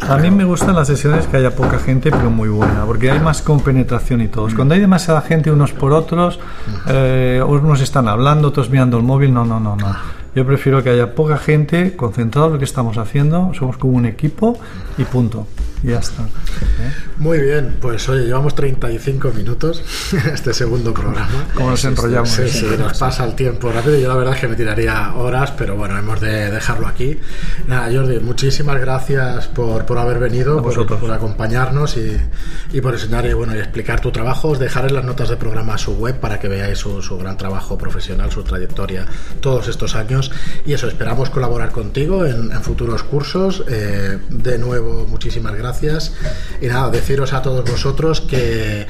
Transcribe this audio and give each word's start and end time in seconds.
A 0.08 0.16
mí 0.18 0.32
me 0.32 0.46
gustan 0.46 0.74
las 0.74 0.88
sesiones 0.88 1.28
que 1.28 1.36
haya 1.36 1.54
poca 1.54 1.78
gente, 1.80 2.10
pero 2.12 2.32
muy 2.32 2.48
buena, 2.48 2.86
porque 2.86 3.12
hay 3.12 3.20
más 3.20 3.42
compenetración 3.42 4.22
y 4.22 4.30
todos. 4.30 4.56
Cuando 4.56 4.74
hay 4.74 4.80
demasiada 4.80 5.22
gente 5.22 5.52
unos 5.52 5.74
por 5.74 5.92
otros, 5.92 6.40
eh, 6.88 7.44
unos 7.46 7.82
están 7.82 8.08
hablando, 8.08 8.48
otros 8.48 8.70
mirando 8.70 8.96
el 8.98 9.04
móvil, 9.04 9.34
no, 9.34 9.44
no, 9.46 9.60
no, 9.60 9.76
no. 9.76 9.96
Yo 10.34 10.46
prefiero 10.46 10.82
que 10.82 10.90
haya 10.92 11.14
poca 11.14 11.38
gente, 11.38 11.96
concentrado 11.98 12.48
en 12.48 12.54
lo 12.54 12.60
que 12.60 12.66
estamos 12.66 12.98
haciendo, 12.98 13.52
somos 13.54 13.76
como 13.78 13.94
un 13.98 14.06
equipo 14.06 14.58
y 14.98 15.04
punto. 15.04 15.46
Y 15.84 15.88
ya 15.88 16.00
está. 16.00 16.24
¿eh? 16.24 16.94
Muy 17.18 17.40
bien, 17.40 17.78
pues 17.82 18.08
oye, 18.10 18.26
llevamos 18.26 18.54
35 18.56 19.32
minutos 19.32 19.82
este 20.34 20.54
segundo 20.54 20.94
programa. 20.94 21.46
¿Cómo 21.56 21.72
nos 21.72 21.84
enrollamos? 21.86 22.30
Sí, 22.30 22.48
sí, 22.50 22.68
nos 22.78 22.98
pasa 23.00 23.26
el 23.26 23.34
tiempo 23.34 23.72
rápido. 23.72 23.98
Yo 23.98 24.08
la 24.08 24.16
verdad 24.16 24.36
es 24.36 24.42
que 24.42 24.48
me 24.48 24.56
tiraría 24.56 25.14
horas, 25.16 25.52
pero 25.58 25.76
bueno, 25.76 25.98
hemos 25.98 26.22
de 26.22 26.52
dejarlo 26.52 26.88
aquí. 26.88 27.20
Nada, 27.68 27.92
Jordi, 27.92 28.20
muchísimas 28.20 28.80
gracias 28.80 29.48
por, 29.48 29.86
por 29.86 29.98
haber 29.98 30.20
venido, 30.20 30.60
A 30.60 30.62
por, 30.62 31.00
por 31.00 31.12
acompañarnos 31.12 31.98
y, 31.98 32.18
y 32.74 32.82
por 32.82 32.94
enseñar 32.94 33.26
y, 33.26 33.34
bueno, 33.34 33.56
y 33.56 33.60
explicar 33.60 34.00
tu 34.00 34.12
trabajo. 34.12 34.50
Os 34.50 34.60
dejaré 34.60 34.90
en 34.90 34.96
las 34.96 35.06
notas 35.06 35.30
de 35.30 35.38
programa 35.38 35.78
su 35.80 35.94
web 35.94 36.20
para 36.20 36.40
que 36.40 36.48
veáis 36.48 36.78
su, 36.78 37.02
su 37.02 37.18
gran 37.18 37.38
trabajo 37.38 37.78
profesional, 37.78 38.32
su 38.32 38.44
trayectoria 38.44 39.08
todos 39.40 39.68
estos 39.68 39.96
años. 39.96 40.32
Y 40.66 40.74
eso, 40.74 40.88
esperamos 40.88 41.32
colaborar 41.32 41.72
contigo 41.72 42.26
en, 42.26 42.52
en 42.52 42.62
futuros 42.62 43.02
cursos. 43.04 43.64
Eh, 43.68 44.20
de 44.30 44.58
nuevo, 44.60 45.08
muchísimas 45.08 45.56
gracias. 45.56 45.71
Y 46.62 46.68
nada, 46.68 46.90
deciros 46.90 47.34
a 47.34 47.42
todos 47.42 47.70
vosotros 47.70 48.22
que, 48.22 48.86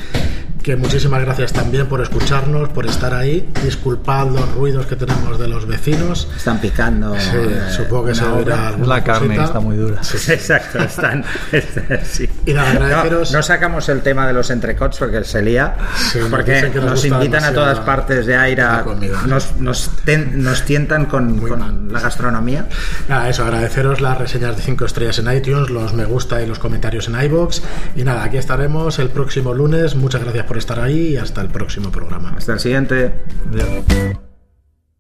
que 0.64 0.76
muchísimas 0.76 1.22
gracias 1.22 1.52
también 1.54 1.88
por 1.88 2.02
escucharnos, 2.02 2.70
por 2.70 2.86
estar 2.86 3.14
ahí. 3.14 3.50
Disculpad 3.64 4.28
los 4.30 4.54
ruidos 4.54 4.86
que 4.86 4.96
tenemos 4.96 5.40
de 5.40 5.48
los 5.48 5.66
vecinos. 5.68 6.28
Están 6.38 6.60
picando. 6.62 7.16
Sí, 7.20 7.36
eh, 7.36 7.62
supongo 7.76 8.06
que 8.06 8.16
se 8.16 8.26
oirá 8.26 8.72
La 8.78 9.04
carne 9.04 9.28
cosita. 9.30 9.44
está 9.46 9.60
muy 9.60 9.76
dura. 9.78 10.00
Exacto, 10.02 10.80
están. 10.84 11.24
sí. 12.04 12.30
Y 12.46 12.54
nada, 12.54 12.72
agradeceros. 12.72 13.32
No, 13.32 13.38
no 13.40 13.44
sacamos 13.44 13.90
el 13.90 14.02
tema 14.02 14.28
de 14.28 14.34
los 14.34 14.50
entrecots 14.52 14.98
porque 14.98 15.24
se 15.24 15.42
lía. 15.42 15.76
Sí, 16.12 16.20
porque 16.30 16.62
nos 16.76 16.86
nos, 16.86 17.06
invitan 17.06 17.44
a 17.44 17.54
todas 17.54 17.80
la- 17.80 17.86
partes 17.86 18.26
de 18.26 18.36
aire. 18.36 18.64
Nos, 19.28 19.56
nos, 19.60 19.90
ten- 20.06 20.44
nos 20.44 20.64
tientan 20.64 21.06
con, 21.06 21.38
con 21.40 21.92
la 21.92 22.00
gastronomía. 22.00 22.68
Nada, 23.10 23.30
eso, 23.30 23.44
agradeceros 23.44 24.02
las 24.02 24.18
reseñas 24.18 24.56
de 24.58 24.62
5 24.62 24.86
estrellas 24.86 25.18
en 25.20 25.32
iTunes, 25.32 25.70
los 25.70 25.94
me 25.94 26.06
gusta 26.06 26.42
y 26.42 26.46
los 26.48 26.60
comentarios 26.60 27.08
en 27.08 27.20
iBox. 27.22 27.62
Y 27.96 28.04
nada, 28.04 28.24
aquí 28.24 28.38
estaremos 28.38 29.00
el 29.00 29.10
próximo 29.10 29.54
lunes. 29.54 29.96
Muchas 29.96 30.22
gracias 30.24 30.46
por 30.52 30.58
estar 30.58 30.82
ahí 30.82 31.14
y 31.14 31.16
hasta 31.16 31.40
el 31.40 31.48
próximo 31.48 31.94
programa. 31.94 32.34
Hasta 32.36 32.52
el 32.52 32.60
siguiente. 32.60 33.14
Adiós. 33.48 34.31